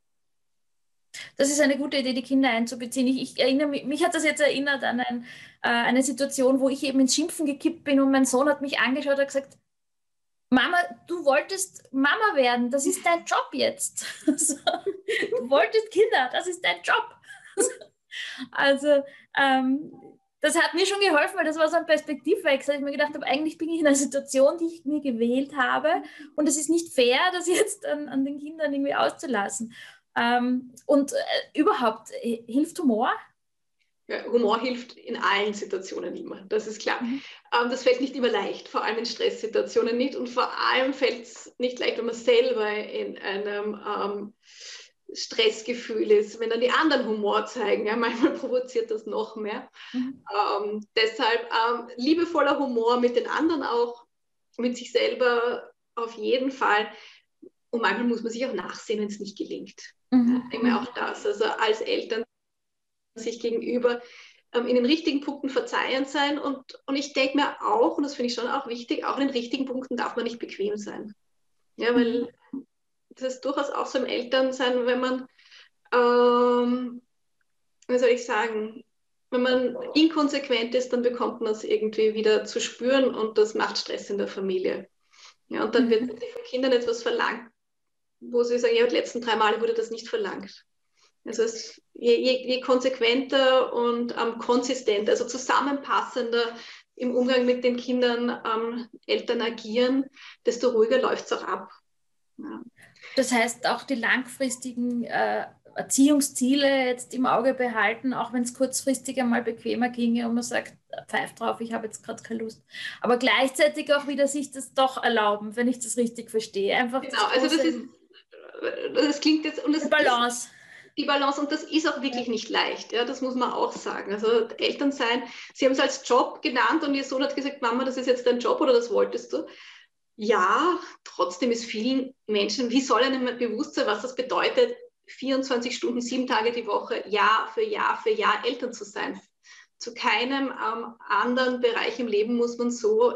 Das 1.36 1.50
ist 1.50 1.60
eine 1.60 1.76
gute 1.76 1.98
Idee, 1.98 2.14
die 2.14 2.22
Kinder 2.22 2.50
einzubeziehen. 2.50 3.06
Ich, 3.06 3.20
ich 3.22 3.40
erinnere 3.40 3.68
mich, 3.68 3.84
mich 3.84 4.04
hat 4.04 4.14
das 4.14 4.24
jetzt 4.24 4.40
erinnert 4.40 4.82
an 4.84 5.00
ein, 5.00 5.26
äh, 5.62 5.68
eine 5.68 6.02
Situation, 6.02 6.60
wo 6.60 6.68
ich 6.68 6.82
eben 6.84 7.00
ins 7.00 7.14
Schimpfen 7.14 7.44
gekippt 7.44 7.84
bin 7.84 8.00
und 8.00 8.10
mein 8.10 8.24
Sohn 8.24 8.48
hat 8.48 8.62
mich 8.62 8.78
angeschaut 8.78 9.18
und 9.18 9.26
gesagt, 9.26 9.58
Mama, 10.50 10.76
du 11.06 11.24
wolltest 11.24 11.92
Mama 11.92 12.34
werden, 12.34 12.70
das 12.70 12.86
ist 12.86 13.04
dein 13.04 13.24
Job 13.24 13.48
jetzt. 13.52 14.06
du 14.26 15.50
wolltest 15.50 15.90
Kinder, 15.90 16.28
das 16.30 16.46
ist 16.46 16.62
dein 16.64 16.82
Job. 16.82 17.16
also 18.50 19.02
ähm, 19.38 19.92
das 20.42 20.60
hat 20.60 20.74
mir 20.74 20.84
schon 20.84 21.00
geholfen, 21.00 21.36
weil 21.36 21.44
das 21.44 21.56
war 21.56 21.68
so 21.68 21.76
ein 21.76 21.86
Perspektivwechsel. 21.86 22.74
Ich 22.74 22.80
mir 22.80 22.90
gedacht 22.90 23.14
habe, 23.14 23.24
eigentlich 23.24 23.58
bin 23.58 23.68
ich 23.70 23.80
in 23.80 23.86
einer 23.86 23.96
Situation, 23.96 24.58
die 24.58 24.66
ich 24.66 24.84
mir 24.84 25.00
gewählt 25.00 25.56
habe 25.56 26.02
und 26.34 26.48
es 26.48 26.58
ist 26.58 26.68
nicht 26.68 26.92
fair, 26.92 27.18
das 27.32 27.46
jetzt 27.46 27.86
an, 27.86 28.08
an 28.08 28.24
den 28.24 28.38
Kindern 28.38 28.72
irgendwie 28.72 28.94
auszulassen. 28.94 29.72
Ähm, 30.14 30.74
und 30.84 31.12
äh, 31.12 31.58
überhaupt, 31.58 32.10
hilft 32.20 32.78
Humor? 32.80 33.12
Ja, 34.08 34.24
Humor 34.24 34.60
hilft 34.60 34.94
in 34.94 35.16
allen 35.16 35.54
Situationen 35.54 36.16
immer, 36.16 36.42
das 36.48 36.66
ist 36.66 36.82
klar. 36.82 37.00
Mhm. 37.00 37.22
Ähm, 37.52 37.70
das 37.70 37.84
fällt 37.84 38.00
nicht 38.00 38.16
immer 38.16 38.28
leicht, 38.28 38.68
vor 38.68 38.82
allem 38.82 38.98
in 38.98 39.06
Stresssituationen 39.06 39.96
nicht 39.96 40.16
und 40.16 40.28
vor 40.28 40.50
allem 40.72 40.92
fällt 40.92 41.22
es 41.22 41.54
nicht 41.58 41.78
leicht, 41.78 41.98
wenn 41.98 42.06
man 42.06 42.14
selber 42.14 42.68
in 42.68 43.16
einem 43.18 43.80
ähm, 43.86 44.34
Stressgefühl 45.14 46.10
ist, 46.10 46.40
wenn 46.40 46.50
dann 46.50 46.60
die 46.60 46.70
anderen 46.70 47.06
Humor 47.06 47.46
zeigen. 47.46 47.86
Ja, 47.86 47.96
manchmal 47.96 48.32
provoziert 48.34 48.90
das 48.90 49.06
noch 49.06 49.36
mehr. 49.36 49.68
Mhm. 49.92 50.24
Ähm, 50.32 50.86
deshalb 50.96 51.48
ähm, 51.52 51.88
liebevoller 51.96 52.58
Humor 52.58 53.00
mit 53.00 53.16
den 53.16 53.26
anderen 53.26 53.62
auch, 53.62 54.04
mit 54.58 54.76
sich 54.76 54.92
selber 54.92 55.70
auf 55.94 56.14
jeden 56.14 56.50
Fall. 56.50 56.88
Und 57.70 57.82
manchmal 57.82 58.06
muss 58.06 58.22
man 58.22 58.32
sich 58.32 58.44
auch 58.46 58.52
nachsehen, 58.52 59.00
wenn 59.00 59.08
es 59.08 59.20
nicht 59.20 59.38
gelingt. 59.38 59.80
Mhm. 60.10 60.42
Ja, 60.50 60.58
immer 60.58 60.80
auch 60.80 60.94
das. 60.94 61.24
Also 61.26 61.44
als 61.44 61.80
Eltern 61.80 62.24
sich 63.14 63.40
gegenüber 63.40 64.00
ähm, 64.52 64.66
in 64.66 64.76
den 64.76 64.86
richtigen 64.86 65.20
Punkten 65.20 65.48
verzeihend 65.48 66.08
sein. 66.08 66.38
Und, 66.38 66.80
und 66.86 66.96
ich 66.96 67.12
denke 67.12 67.36
mir 67.36 67.62
auch, 67.62 67.96
und 67.96 68.04
das 68.04 68.14
finde 68.14 68.28
ich 68.28 68.34
schon 68.34 68.48
auch 68.48 68.66
wichtig, 68.66 69.04
auch 69.04 69.18
in 69.18 69.26
den 69.26 69.36
richtigen 69.36 69.64
Punkten 69.64 69.96
darf 69.96 70.16
man 70.16 70.24
nicht 70.24 70.38
bequem 70.38 70.76
sein. 70.76 71.14
Ja, 71.76 71.94
weil 71.94 72.32
das 73.16 73.34
ist 73.34 73.44
durchaus 73.44 73.70
auch 73.70 73.86
so 73.86 73.98
im 73.98 74.06
Elternsein, 74.06 74.86
wenn 74.86 75.00
man 75.00 75.26
ähm, 75.92 77.02
wie 77.88 77.98
soll 77.98 78.08
ich 78.08 78.24
sagen, 78.24 78.84
wenn 79.30 79.42
man 79.42 79.76
inkonsequent 79.94 80.74
ist, 80.74 80.92
dann 80.92 81.02
bekommt 81.02 81.40
man 81.40 81.52
es 81.52 81.64
irgendwie 81.64 82.14
wieder 82.14 82.44
zu 82.44 82.60
spüren 82.60 83.14
und 83.14 83.38
das 83.38 83.54
macht 83.54 83.78
Stress 83.78 84.10
in 84.10 84.18
der 84.18 84.28
Familie. 84.28 84.88
Ja, 85.48 85.64
und 85.64 85.74
dann 85.74 85.90
wird 85.90 86.02
mhm. 86.02 86.08
von 86.08 86.42
Kindern 86.46 86.72
etwas 86.72 87.02
verlangt, 87.02 87.50
wo 88.20 88.42
sie 88.42 88.58
sagen, 88.58 88.76
ja, 88.76 88.86
die 88.86 88.94
letzten 88.94 89.20
drei 89.20 89.36
Male 89.36 89.60
wurde 89.60 89.74
das 89.74 89.90
nicht 89.90 90.08
verlangt. 90.08 90.64
Also 91.24 91.42
es, 91.42 91.80
je, 91.94 92.16
je, 92.16 92.46
je, 92.46 92.60
konsequenter 92.60 93.72
und 93.72 94.14
ähm, 94.18 94.38
konsistenter, 94.38 95.12
also 95.12 95.26
zusammenpassender 95.26 96.56
im 96.96 97.14
Umgang 97.14 97.46
mit 97.46 97.64
den 97.64 97.76
Kindern 97.76 98.40
ähm, 98.44 98.88
Eltern 99.06 99.40
agieren, 99.40 100.04
desto 100.44 100.70
ruhiger 100.70 101.00
läuft 101.00 101.26
es 101.26 101.32
auch 101.32 101.44
ab. 101.44 101.70
Ja. 102.38 102.62
Das 103.16 103.32
heißt, 103.32 103.66
auch 103.66 103.82
die 103.82 103.94
langfristigen 103.94 105.04
äh, 105.04 105.46
Erziehungsziele 105.74 106.86
jetzt 106.86 107.14
im 107.14 107.26
Auge 107.26 107.54
behalten, 107.54 108.14
auch 108.14 108.32
wenn 108.32 108.42
es 108.42 108.54
kurzfristig 108.54 109.20
einmal 109.20 109.42
bequemer 109.42 109.88
ginge 109.88 110.28
und 110.28 110.34
man 110.34 110.42
sagt, 110.42 110.74
pfeift 111.08 111.40
drauf, 111.40 111.60
ich 111.60 111.72
habe 111.72 111.86
jetzt 111.86 112.04
gerade 112.04 112.22
keine 112.22 112.40
Lust. 112.40 112.62
Aber 113.00 113.16
gleichzeitig 113.16 113.92
auch 113.94 114.06
wieder 114.06 114.28
sich 114.28 114.50
das 114.50 114.74
doch 114.74 115.02
erlauben, 115.02 115.56
wenn 115.56 115.68
ich 115.68 115.78
das 115.78 115.96
richtig 115.96 116.30
verstehe. 116.30 116.76
Einfach 116.76 117.00
genau, 117.00 117.16
das 117.34 117.42
also 117.42 117.56
das 117.56 117.64
ist, 117.64 117.78
das 118.94 119.20
klingt 119.20 119.44
jetzt 119.44 119.64
und 119.64 119.74
das 119.74 119.88
Balance. 119.88 120.46
Ist, 120.46 120.54
die 120.98 121.04
Balance 121.04 121.40
und 121.40 121.50
das 121.50 121.62
ist 121.62 121.88
auch 121.88 122.02
wirklich 122.02 122.28
nicht 122.28 122.50
leicht, 122.50 122.92
ja, 122.92 123.06
das 123.06 123.22
muss 123.22 123.34
man 123.34 123.50
auch 123.50 123.72
sagen. 123.72 124.12
Also 124.12 124.46
Eltern 124.58 124.92
sein, 124.92 125.22
Sie 125.54 125.64
haben 125.64 125.72
es 125.72 125.80
als 125.80 126.06
Job 126.06 126.42
genannt 126.42 126.84
und 126.84 126.94
Ihr 126.94 127.04
Sohn 127.04 127.22
hat 127.22 127.34
gesagt, 127.34 127.62
Mama, 127.62 127.84
das 127.84 127.96
ist 127.96 128.06
jetzt 128.06 128.26
dein 128.26 128.40
Job 128.40 128.60
oder 128.60 128.74
das 128.74 128.90
wolltest 128.90 129.32
du. 129.32 129.46
Ja, 130.16 130.78
trotzdem 131.04 131.50
ist 131.50 131.64
vielen 131.64 132.14
Menschen, 132.26 132.70
wie 132.70 132.80
soll 132.80 133.02
einem 133.02 133.38
bewusst 133.38 133.74
sein, 133.74 133.86
was 133.86 134.02
das 134.02 134.14
bedeutet, 134.14 134.76
24 135.06 135.76
Stunden, 135.76 136.00
sieben 136.00 136.26
Tage 136.26 136.52
die 136.52 136.66
Woche, 136.66 137.06
Jahr 137.08 137.50
für 137.52 137.62
Jahr 137.62 138.00
für 138.02 138.10
Jahr 138.10 138.44
Eltern 138.44 138.72
zu 138.72 138.84
sein. 138.84 139.20
Zu 139.78 139.94
keinem 139.94 140.48
ähm, 140.48 140.94
anderen 141.08 141.60
Bereich 141.60 141.98
im 141.98 142.06
Leben 142.06 142.36
muss 142.36 142.56
man 142.56 142.70
so 142.70 143.14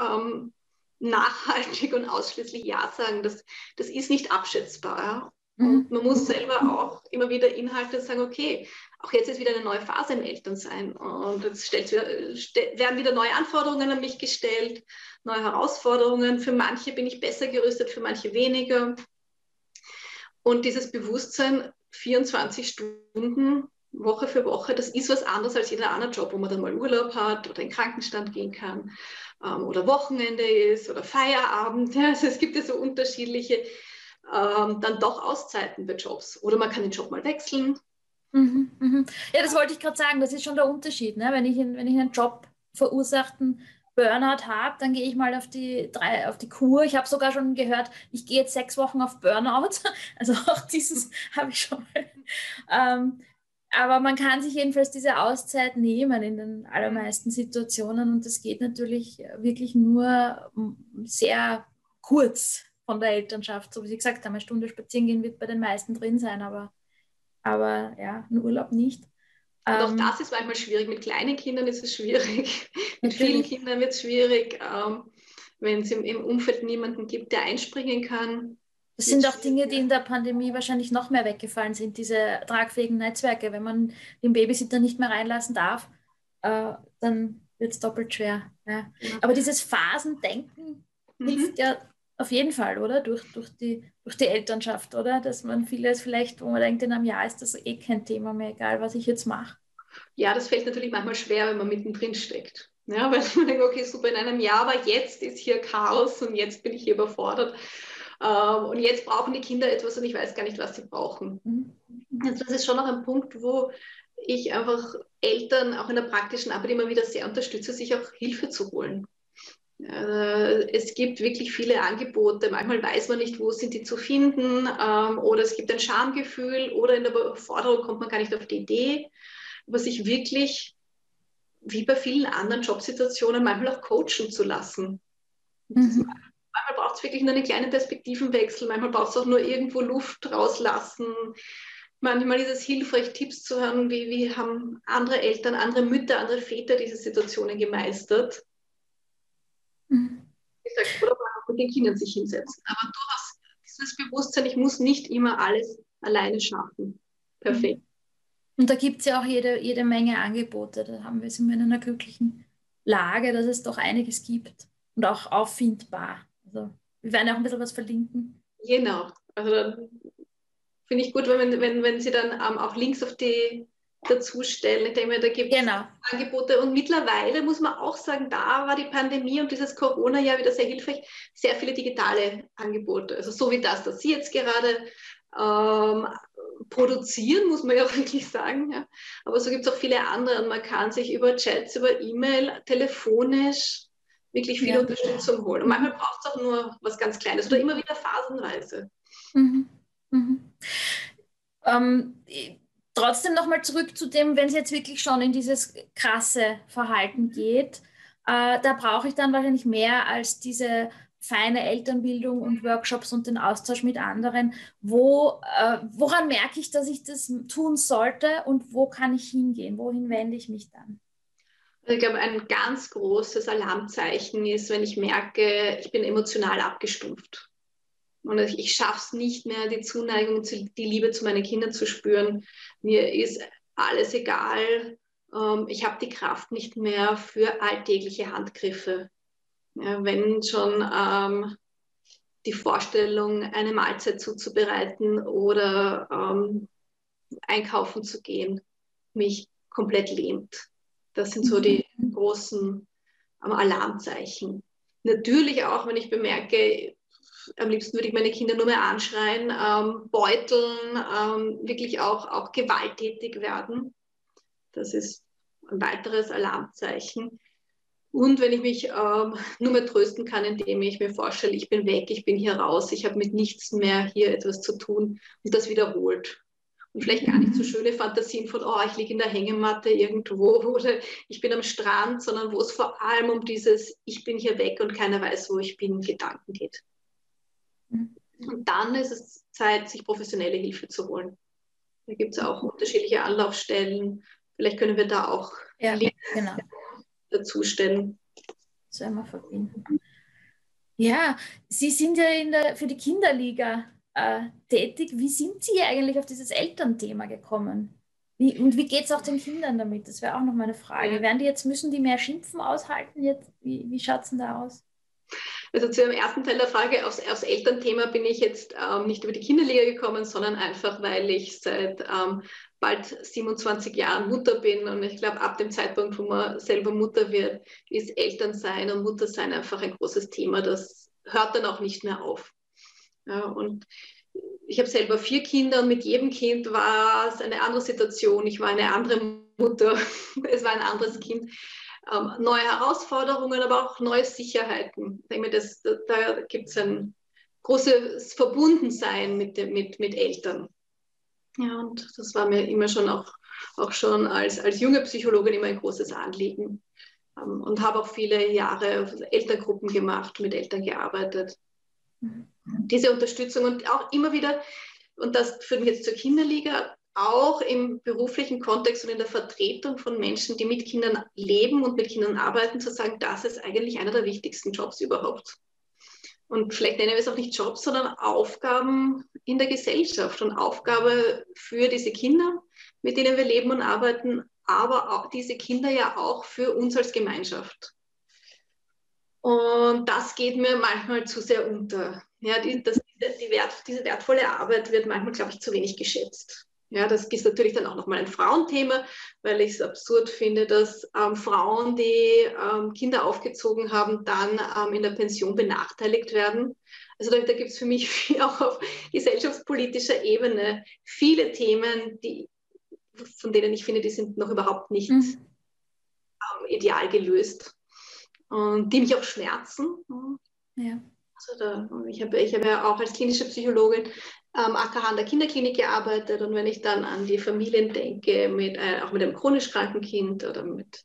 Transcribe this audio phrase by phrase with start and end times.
[0.00, 0.52] ähm,
[1.00, 3.22] nachhaltig und ausschließlich Ja sagen.
[3.22, 3.44] Das,
[3.76, 4.98] das ist nicht abschätzbar.
[5.02, 5.32] Ja?
[5.58, 5.86] Und mhm.
[5.90, 8.68] man muss selber auch immer wieder Inhalte sagen, okay,
[9.00, 12.06] auch jetzt ist wieder eine neue Phase im Elternsein und wieder,
[12.78, 14.84] werden wieder neue Anforderungen an mich gestellt,
[15.22, 16.40] neue Herausforderungen.
[16.40, 18.96] Für manche bin ich besser gerüstet, für manche weniger.
[20.42, 26.10] Und dieses Bewusstsein, 24 Stunden, Woche für Woche, das ist was anderes als jeder andere
[26.10, 28.90] Job, wo man dann mal Urlaub hat oder in Krankenstand gehen kann
[29.44, 31.94] ähm, oder Wochenende ist oder Feierabend.
[31.94, 33.64] Ja, also es gibt ja so unterschiedliche
[34.32, 36.42] ähm, dann doch Auszeiten bei Jobs.
[36.42, 37.78] Oder man kann den Job mal wechseln.
[38.32, 39.06] Mhm, mhm.
[39.32, 41.16] Ja, das wollte ich gerade sagen, das ist schon der Unterschied.
[41.16, 41.30] Ne?
[41.32, 43.60] Wenn, ich wenn ich einen Job verursachten
[43.94, 46.84] Burnout habe, dann gehe ich mal auf die, drei, auf die Kur.
[46.84, 49.70] Ich habe sogar schon gehört, ich gehe jetzt sechs Wochen auf Burnout.
[50.16, 51.84] Also auch dieses habe ich schon.
[52.70, 53.20] Ähm,
[53.70, 58.60] aber man kann sich jedenfalls diese Auszeit nehmen in den allermeisten Situationen und das geht
[58.60, 60.50] natürlich wirklich nur
[61.04, 61.66] sehr
[62.00, 63.74] kurz von der Elternschaft.
[63.74, 66.40] So wie Sie gesagt haben, eine Stunde spazieren gehen wird bei den meisten drin sein,
[66.40, 66.72] aber,
[67.48, 69.04] aber ja, ein Urlaub nicht.
[69.66, 70.88] Und auch ähm, das ist manchmal schwierig.
[70.88, 72.70] Mit kleinen Kindern ist es schwierig.
[73.02, 75.04] Mit vielen Kindern wird es schwierig, ähm,
[75.60, 78.56] wenn es im, Umfeld niemanden gibt, der einspringen kann.
[78.96, 82.96] Das sind auch Dinge, die in der Pandemie wahrscheinlich noch mehr weggefallen sind, diese tragfähigen
[82.96, 83.52] Netzwerke.
[83.52, 85.88] Wenn man den Babysitter nicht mehr reinlassen darf,
[86.42, 88.50] äh, dann wird es doppelt schwer.
[88.66, 88.90] Ja.
[89.20, 90.84] Aber dieses Phasendenken
[91.18, 91.28] mhm.
[91.28, 91.76] hilft ja
[92.18, 93.00] auf jeden Fall, oder?
[93.00, 95.20] Durch, durch, die, durch die Elternschaft, oder?
[95.20, 98.32] Dass man vieles vielleicht, wo man denkt, in einem Jahr ist das eh kein Thema
[98.32, 99.56] mehr, egal was ich jetzt mache.
[100.16, 102.70] Ja, das fällt natürlich manchmal schwer, wenn man mittendrin steckt.
[102.86, 106.34] Ja, weil man denkt, okay, super, in einem Jahr, aber jetzt ist hier Chaos und
[106.34, 107.54] jetzt bin ich hier überfordert.
[108.20, 111.40] Ähm, und jetzt brauchen die Kinder etwas und ich weiß gar nicht, was sie brauchen.
[111.44, 111.72] Mhm.
[112.24, 113.70] Also das ist schon noch ein Punkt, wo
[114.16, 118.48] ich einfach Eltern auch in der praktischen Arbeit immer wieder sehr unterstütze, sich auch Hilfe
[118.48, 119.06] zu holen.
[119.80, 122.50] Äh, es gibt wirklich viele Angebote.
[122.50, 126.72] Manchmal weiß man nicht, wo sind die zu finden ähm, oder es gibt ein Schamgefühl
[126.72, 129.10] oder in der Überforderung kommt man gar nicht auf die Idee,
[129.66, 130.74] aber sich wirklich,
[131.60, 135.00] wie bei vielen anderen Jobsituationen, manchmal auch coachen zu lassen.
[135.68, 136.06] Mhm.
[136.06, 140.30] Manchmal braucht es wirklich nur einen kleinen Perspektivenwechsel, manchmal braucht es auch nur irgendwo Luft
[140.32, 141.06] rauslassen.
[142.00, 146.40] Manchmal ist es hilfreich, Tipps zu hören, wie, wie haben andere Eltern, andere Mütter, andere
[146.40, 148.42] Väter diese Situationen gemeistert
[149.88, 151.16] gesagt, oder
[151.48, 152.62] mit den Kindern sich hinsetzen.
[152.66, 157.00] Aber durchaus dieses Bewusstsein, ich muss nicht immer alles alleine schaffen.
[157.40, 157.82] Perfekt.
[158.56, 160.84] Und da gibt es ja auch jede, jede Menge Angebote.
[160.84, 162.44] Da haben wir, sind wir in einer glücklichen
[162.84, 166.26] Lage, dass es doch einiges gibt und auch auffindbar.
[166.44, 168.42] Also wir werden ja auch ein bisschen was verlinken.
[168.66, 169.12] Genau.
[169.36, 169.88] Also dann
[170.86, 173.68] finde ich gut, wenn, wenn, wenn Sie dann ähm, auch Links auf die
[174.02, 174.86] dazustellen.
[174.86, 175.84] Ich denke mir, da gibt es genau.
[176.10, 176.60] Angebote.
[176.60, 180.66] Und mittlerweile muss man auch sagen, da war die Pandemie und dieses Corona-Jahr wieder sehr
[180.66, 181.02] hilfreich,
[181.34, 183.16] sehr viele digitale Angebote.
[183.16, 184.86] Also so wie das, das Sie jetzt gerade
[185.38, 186.06] ähm,
[186.70, 188.72] produzieren, muss man ja auch wirklich sagen.
[188.72, 188.86] Ja.
[189.24, 190.42] Aber so gibt es auch viele andere.
[190.42, 193.84] Und man kann sich über Chats, über E-Mail, telefonisch
[194.32, 194.80] wirklich viel ja.
[194.80, 195.62] Unterstützung holen.
[195.62, 198.90] Und manchmal braucht es auch nur was ganz Kleines oder immer wieder phasenweise.
[199.34, 199.68] Mhm.
[200.10, 200.52] Mhm.
[201.64, 202.24] Ähm,
[202.98, 207.82] trotzdem nochmal zurück zu dem, wenn es jetzt wirklich schon in dieses krasse Verhalten geht,
[208.26, 213.38] äh, da brauche ich dann wahrscheinlich mehr als diese feine Elternbildung und Workshops und den
[213.38, 214.54] Austausch mit anderen.
[214.80, 219.78] Wo, äh, woran merke ich, dass ich das tun sollte und wo kann ich hingehen?
[219.78, 221.00] Wohin wende ich mich dann?
[221.86, 227.48] Ich glaube, ein ganz großes Alarmzeichen ist, wenn ich merke, ich bin emotional abgestumpft.
[228.22, 232.44] Und ich schaffe es nicht mehr, die Zuneigung, die Liebe zu meinen Kindern zu spüren.
[232.82, 233.40] Mir ist
[233.74, 234.98] alles egal,
[235.34, 239.10] ähm, ich habe die Kraft nicht mehr für alltägliche Handgriffe.
[239.74, 241.56] Ja, wenn schon ähm,
[242.46, 246.68] die Vorstellung, eine Mahlzeit zuzubereiten oder ähm,
[247.42, 248.60] einkaufen zu gehen,
[249.14, 250.68] mich komplett lähmt.
[251.14, 252.12] Das sind so die mhm.
[252.12, 252.86] großen
[253.44, 254.62] ähm, Alarmzeichen.
[255.04, 256.96] Natürlich auch, wenn ich bemerke,
[257.56, 262.52] am liebsten würde ich meine Kinder nur mehr anschreien, ähm, beuteln, ähm, wirklich auch, auch
[262.52, 263.94] gewalttätig werden.
[264.72, 265.22] Das ist
[265.70, 267.40] ein weiteres Alarmzeichen.
[268.10, 271.86] Und wenn ich mich ähm, nur mehr trösten kann, indem ich mir vorstelle, ich bin
[271.86, 275.54] weg, ich bin hier raus, ich habe mit nichts mehr hier etwas zu tun und
[275.54, 276.42] das wiederholt.
[276.92, 280.56] Und vielleicht gar nicht so schöne Fantasien von, oh, ich liege in der Hängematte irgendwo
[280.74, 284.58] oder ich bin am Strand, sondern wo es vor allem um dieses, ich bin hier
[284.58, 286.82] weg und keiner weiß, wo ich bin, Gedanken geht.
[287.90, 291.36] Und dann ist es Zeit, sich professionelle Hilfe zu holen.
[292.06, 294.24] Da gibt es auch unterschiedliche Anlaufstellen.
[294.56, 296.56] Vielleicht können wir da auch ja, genau.
[297.30, 298.18] dazustellen.
[298.90, 299.84] Das werden wir verbinden.
[300.96, 301.36] Ja,
[301.68, 305.12] Sie sind ja in der, für die Kinderliga äh, tätig.
[305.14, 307.94] Wie sind Sie eigentlich auf dieses Elternthema gekommen?
[308.38, 310.08] Wie, und wie geht es auch den Kindern damit?
[310.08, 311.16] Das wäre auch noch meine Frage.
[311.16, 311.22] Ja.
[311.22, 313.22] Werden die jetzt, müssen die mehr Schimpfen aushalten?
[313.22, 313.50] Jetzt?
[313.60, 314.84] Wie, wie schaut es denn da aus?
[315.72, 319.24] Also zu dem ersten Teil der Frage, aufs, aufs Elternthema bin ich jetzt ähm, nicht
[319.24, 322.42] über die Kinderliga gekommen, sondern einfach, weil ich seit ähm,
[322.80, 327.32] bald 27 Jahren Mutter bin und ich glaube, ab dem Zeitpunkt, wo man selber Mutter
[327.32, 330.62] wird, ist Elternsein und Muttersein einfach ein großes Thema.
[330.62, 332.52] Das hört dann auch nicht mehr auf.
[333.26, 333.84] Ja, und
[334.66, 338.46] ich habe selber vier Kinder und mit jedem Kind war es eine andere Situation.
[338.46, 339.98] Ich war eine andere Mutter,
[340.48, 341.50] es war ein anderes Kind
[342.12, 345.20] ähm, neue Herausforderungen, aber auch neue Sicherheiten.
[345.22, 347.14] Ich denke, das, da, da gibt es ein
[347.62, 350.68] großes Verbundensein mit, mit, mit Eltern.
[351.58, 353.32] Ja, und das war mir immer schon auch,
[353.76, 356.82] auch schon als, als junge Psychologin immer ein großes Anliegen.
[357.36, 361.58] Ähm, und habe auch viele Jahre Elterngruppen gemacht, mit Eltern gearbeitet.
[362.20, 362.48] Mhm.
[362.64, 364.62] Diese Unterstützung und auch immer wieder,
[365.16, 369.98] und das führt mich jetzt zur Kinderliga, auch im beruflichen Kontext und in der Vertretung
[369.98, 373.98] von Menschen, die mit Kindern leben und mit Kindern arbeiten, zu sagen, das ist eigentlich
[373.98, 375.56] einer der wichtigsten Jobs überhaupt.
[376.46, 381.44] Und vielleicht nennen wir es auch nicht Jobs, sondern Aufgaben in der Gesellschaft und Aufgabe
[381.54, 382.62] für diese Kinder,
[383.02, 387.12] mit denen wir leben und arbeiten, aber auch diese Kinder ja auch für uns als
[387.12, 387.94] Gemeinschaft.
[389.40, 392.22] Und das geht mir manchmal zu sehr unter.
[392.40, 396.67] Ja, die, das, die Wert, diese wertvolle Arbeit wird manchmal, glaube ich, zu wenig geschätzt.
[396.90, 399.04] Ja, das ist natürlich dann auch nochmal ein Frauenthema,
[399.42, 404.94] weil ich es absurd finde, dass ähm, Frauen, die ähm, Kinder aufgezogen haben, dann ähm,
[404.94, 406.74] in der Pension benachteiligt werden.
[407.18, 408.80] Also da, da gibt es für mich auch auf
[409.12, 412.48] gesellschaftspolitischer Ebene viele Themen, die,
[413.36, 415.44] von denen ich finde, die sind noch überhaupt nicht mhm.
[416.40, 417.74] Ähm, ideal gelöst
[418.48, 420.04] und die mich auch schmerzen.
[420.76, 421.00] Ja.
[421.34, 424.08] Also da, ich habe ich hab ja auch als klinische Psychologin
[424.58, 428.76] am AKH an der Kinderklinik gearbeitet und wenn ich dann an die Familien denke, mit,
[428.76, 431.04] äh, auch mit einem chronisch kranken Kind oder mit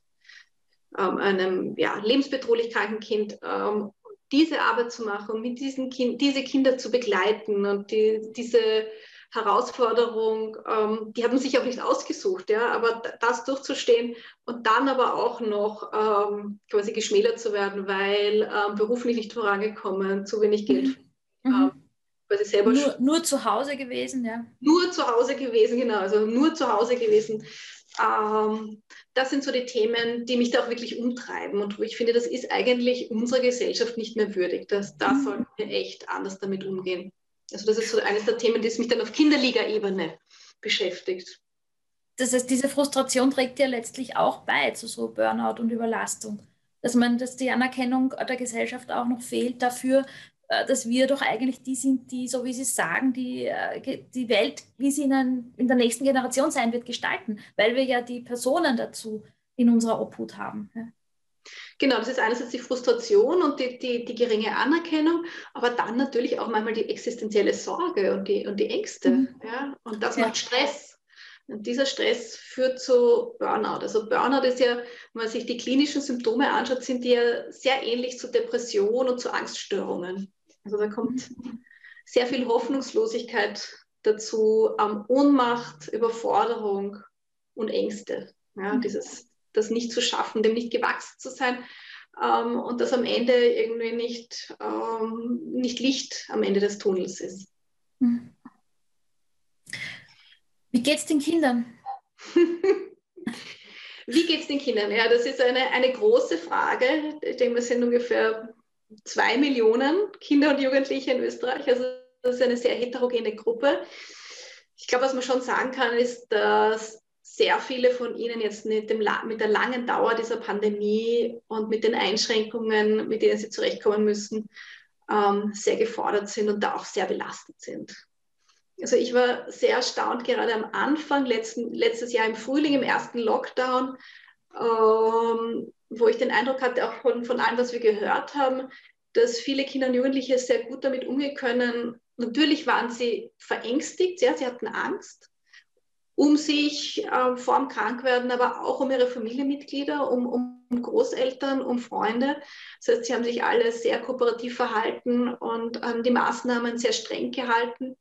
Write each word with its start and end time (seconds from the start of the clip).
ähm, 0.98 1.18
einem 1.18 1.76
ja, 1.78 2.00
lebensbedrohlich 2.04 2.72
kranken 2.72 3.00
Kind, 3.00 3.38
ähm, 3.44 3.92
diese 4.32 4.62
Arbeit 4.62 4.92
zu 4.92 5.04
machen, 5.04 5.42
mit 5.42 5.60
diesen 5.60 5.92
kind, 5.92 6.20
diese 6.20 6.44
Kinder 6.44 6.80
zu 6.80 6.90
begleiten 6.90 7.68
und 7.68 7.92
die, 7.92 8.22
diese 8.36 8.88
Herausforderung, 9.32 10.58
ähm, 10.68 11.14
die 11.14 11.24
haben 11.24 11.38
sich 11.38 11.60
auch 11.60 11.66
nicht 11.66 11.82
ausgesucht, 11.82 12.50
ja, 12.50 12.72
aber 12.72 13.04
das 13.20 13.46
durchzustehen 13.46 14.16
und 14.46 14.66
dann 14.66 14.90
aber 14.90 15.14
auch 15.14 15.42
noch 15.42 15.92
ähm, 15.94 16.60
quasi 16.72 16.92
geschmälert 16.92 17.40
zu 17.40 17.54
werden, 17.54 17.88
weil 17.88 18.42
ähm, 18.52 18.76
beruflich 18.76 19.18
nicht 19.18 19.34
vorangekommen, 19.34 20.26
zu 20.26 20.42
wenig 20.42 20.66
Geld. 20.66 20.98
Mhm. 21.44 21.83
Quasi 22.34 22.50
selber 22.50 22.72
nur, 22.72 22.96
nur 23.00 23.24
zu 23.24 23.46
Hause 23.46 23.78
gewesen, 23.78 24.26
ja. 24.26 24.44
Nur 24.60 24.92
zu 24.92 25.08
Hause 25.08 25.36
gewesen, 25.36 25.80
genau, 25.80 26.00
also 26.00 26.26
nur 26.26 26.56
zu 26.56 26.72
Hause 26.72 26.96
gewesen. 26.96 27.46
Ähm, 28.02 28.82
das 29.14 29.30
sind 29.30 29.44
so 29.44 29.52
die 29.52 29.66
Themen, 29.66 30.26
die 30.26 30.38
mich 30.38 30.50
da 30.50 30.64
auch 30.64 30.70
wirklich 30.70 30.98
umtreiben 30.98 31.62
und 31.62 31.78
wo 31.78 31.84
ich 31.84 31.96
finde, 31.96 32.14
das 32.14 32.26
ist 32.26 32.52
eigentlich 32.52 33.12
unserer 33.12 33.42
Gesellschaft 33.42 33.98
nicht 33.98 34.18
mehr 34.18 34.34
würdig. 34.34 34.68
Das, 34.68 34.98
da 34.98 35.14
mhm. 35.14 35.24
sollten 35.24 35.48
wir 35.58 35.68
echt 35.68 36.10
anders 36.10 36.40
damit 36.40 36.64
umgehen. 36.64 37.12
Also 37.52 37.68
das 37.68 37.78
ist 37.78 37.92
so 37.92 38.00
eines 38.00 38.26
der 38.26 38.40
Themen, 38.40 38.64
das 38.64 38.80
mich 38.80 38.88
dann 38.88 39.02
auf 39.02 39.12
Kinderliga-Ebene 39.12 40.18
beschäftigt. 40.60 41.40
Das 42.18 42.34
heißt, 42.34 42.50
diese 42.50 42.70
Frustration 42.70 43.30
trägt 43.30 43.60
ja 43.60 43.68
letztlich 43.68 44.18
auch 44.18 44.40
bei 44.40 44.72
zu 44.72 44.88
so 44.88 45.10
Burnout 45.10 45.62
und 45.62 45.70
Überlastung. 45.70 46.40
Dass 46.82 46.96
man, 46.96 47.18
dass 47.18 47.38
die 47.38 47.52
Anerkennung 47.52 48.14
der 48.28 48.36
Gesellschaft 48.36 48.92
auch 48.92 49.06
noch 49.06 49.22
fehlt 49.22 49.62
dafür, 49.62 50.06
dass 50.48 50.88
wir 50.88 51.08
doch 51.08 51.22
eigentlich 51.22 51.64
die 51.64 51.76
sind, 51.76 52.12
die, 52.12 52.28
so 52.28 52.44
wie 52.44 52.54
Sie 52.54 52.64
sagen, 52.64 53.14
die, 53.14 53.46
äh, 53.46 54.04
die 54.14 54.30
Welt, 54.30 54.64
wie 54.78 54.92
sie 54.92 55.04
in, 55.04 55.14
ein, 55.14 55.54
in 55.58 55.68
der 55.68 55.78
nächsten 55.78 56.04
Generation 56.04 56.52
sein 56.52 56.72
wird, 56.74 56.86
gestalten, 56.86 57.40
weil 57.56 57.76
wir 57.76 57.84
ja 57.84 58.02
die 58.02 58.22
Personen 58.22 58.78
dazu 58.78 59.24
in 59.56 59.70
unserer 59.70 60.02
Obhut 60.02 60.38
haben. 60.38 60.70
Genau, 61.78 61.98
das 61.98 62.08
ist 62.08 62.20
einerseits 62.20 62.52
die 62.52 62.60
Frustration 62.60 63.42
und 63.42 63.60
die, 63.60 63.78
die, 63.78 64.06
die, 64.06 64.16
geringe 64.16 64.56
Anerkennung, 64.56 65.26
aber 65.54 65.72
dann 65.72 65.98
natürlich 65.98 66.40
auch 66.40 66.48
manchmal 66.48 66.74
die 66.74 66.90
existenzielle 66.90 67.54
Sorge 67.54 68.14
und 68.14 68.28
die, 68.28 68.48
und 68.48 68.58
die 68.58 68.70
Ängste. 68.70 69.10
Mhm. 69.10 69.36
Ja? 69.44 69.76
Und 69.84 70.02
das 70.02 70.16
ja. 70.16 70.28
macht 70.28 70.38
Stress. 70.38 70.93
Und 71.48 71.68
dieser 71.68 71.86
Stress 71.86 72.36
führt 72.36 72.80
zu 72.80 73.36
Burnout. 73.38 73.82
Also 73.82 74.08
Burnout 74.08 74.48
ist 74.48 74.60
ja, 74.60 74.78
wenn 74.78 74.86
man 75.24 75.28
sich 75.28 75.46
die 75.46 75.58
klinischen 75.58 76.02
Symptome 76.02 76.50
anschaut, 76.50 76.84
sind 76.84 77.04
die 77.04 77.12
ja 77.12 77.52
sehr 77.52 77.84
ähnlich 77.84 78.18
zu 78.18 78.32
Depression 78.32 79.10
und 79.10 79.20
zu 79.20 79.32
Angststörungen. 79.32 80.32
Also 80.64 80.78
da 80.78 80.88
kommt 80.88 81.30
sehr 82.06 82.28
viel 82.28 82.48
Hoffnungslosigkeit 82.48 83.70
dazu, 84.04 84.70
ähm, 84.80 85.04
Ohnmacht, 85.08 85.90
Überforderung 85.90 86.98
und 87.56 87.70
Ängste. 87.70 88.34
Ja, 88.56 88.76
mhm. 88.76 88.82
dieses, 88.82 89.28
das 89.52 89.70
nicht 89.70 89.92
zu 89.92 90.02
schaffen, 90.02 90.44
dem 90.44 90.54
nicht 90.54 90.72
gewachsen 90.72 91.20
zu 91.20 91.30
sein 91.30 91.64
ähm, 92.22 92.60
und 92.60 92.80
dass 92.80 92.94
am 92.94 93.04
Ende 93.04 93.34
irgendwie 93.34 93.94
nicht, 93.94 94.56
ähm, 94.60 95.42
nicht 95.54 95.80
Licht 95.80 96.28
am 96.30 96.44
Ende 96.44 96.60
des 96.60 96.78
Tunnels 96.78 97.20
ist. 97.20 97.50
Mhm. 98.00 98.33
Wie 100.74 100.82
geht 100.82 100.98
es 100.98 101.06
den 101.06 101.20
Kindern? 101.20 101.66
Wie 104.08 104.26
geht 104.26 104.42
es 104.42 104.48
den 104.48 104.58
Kindern? 104.58 104.92
Ja, 104.92 105.08
das 105.08 105.26
ist 105.28 105.40
eine, 105.40 105.70
eine 105.70 105.94
große 105.94 106.38
Frage. 106.38 107.20
Ich 107.22 107.38
denke, 107.38 107.60
es 107.60 107.68
sind 107.68 107.84
ungefähr 107.84 108.50
zwei 109.06 109.38
Millionen 109.38 110.12
Kinder 110.20 110.50
und 110.50 110.60
Jugendliche 110.60 111.12
in 111.12 111.24
Österreich. 111.24 111.68
Also 111.68 111.84
das 112.24 112.36
ist 112.36 112.42
eine 112.42 112.58
sehr 112.58 112.74
heterogene 112.74 113.36
Gruppe. 113.36 113.86
Ich 114.76 114.88
glaube, 114.88 115.06
was 115.06 115.14
man 115.14 115.22
schon 115.22 115.42
sagen 115.42 115.72
kann, 115.72 115.96
ist, 115.96 116.28
dass 116.30 117.04
sehr 117.22 117.60
viele 117.60 117.92
von 117.92 118.16
ihnen 118.18 118.42
jetzt 118.42 118.66
mit, 118.66 118.90
dem, 118.90 119.06
mit 119.26 119.42
der 119.42 119.50
langen 119.50 119.86
Dauer 119.86 120.16
dieser 120.16 120.38
Pandemie 120.38 121.40
und 121.48 121.70
mit 121.70 121.84
den 121.84 121.94
Einschränkungen, 121.94 123.08
mit 123.08 123.22
denen 123.22 123.38
sie 123.38 123.50
zurechtkommen 123.50 124.04
müssen, 124.04 124.50
ähm, 125.08 125.52
sehr 125.54 125.76
gefordert 125.76 126.30
sind 126.30 126.50
und 126.50 126.62
da 126.62 126.76
auch 126.76 126.86
sehr 126.86 127.06
belastet 127.06 127.62
sind. 127.62 127.96
Also 128.82 128.96
ich 128.96 129.14
war 129.14 129.50
sehr 129.52 129.76
erstaunt, 129.76 130.24
gerade 130.24 130.54
am 130.54 130.66
Anfang, 130.72 131.26
letzten, 131.26 131.74
letztes 131.74 132.12
Jahr 132.12 132.28
im 132.28 132.36
Frühling, 132.36 132.74
im 132.74 132.84
ersten 132.84 133.20
Lockdown, 133.20 133.98
ähm, 134.60 135.74
wo 135.90 136.08
ich 136.08 136.18
den 136.18 136.32
Eindruck 136.32 136.62
hatte, 136.62 136.88
auch 136.88 136.94
von, 137.02 137.24
von 137.24 137.40
allem, 137.40 137.58
was 137.58 137.72
wir 137.72 137.80
gehört 137.80 138.36
haben, 138.36 138.70
dass 139.14 139.40
viele 139.40 139.64
Kinder 139.64 139.88
und 139.88 139.94
Jugendliche 139.94 140.40
sehr 140.40 140.64
gut 140.64 140.84
damit 140.84 141.06
umgehen 141.06 141.36
können. 141.36 142.02
Natürlich 142.18 142.66
waren 142.66 142.90
sie 142.90 143.32
verängstigt, 143.38 144.22
ja, 144.22 144.36
sie 144.36 144.46
hatten 144.46 144.68
Angst 144.68 145.34
um 146.16 146.38
sich 146.38 147.06
äh, 147.06 147.36
vor 147.38 147.58
dem 147.58 147.68
Krankwerden, 147.70 148.32
aber 148.32 148.62
auch 148.62 148.80
um 148.80 148.92
ihre 148.92 149.08
Familienmitglieder, 149.08 150.12
um, 150.12 150.28
um 150.28 150.82
Großeltern, 150.82 151.62
um 151.62 151.80
Freunde. 151.80 152.38
Das 152.80 152.96
heißt, 152.96 153.06
sie 153.06 153.14
haben 153.14 153.24
sich 153.24 153.44
alle 153.44 153.72
sehr 153.72 154.02
kooperativ 154.02 154.56
verhalten 154.56 155.34
und 155.34 155.82
haben 155.82 156.04
die 156.04 156.12
Maßnahmen 156.12 156.78
sehr 156.78 156.94
streng 156.94 157.32
gehalten. 157.32 157.98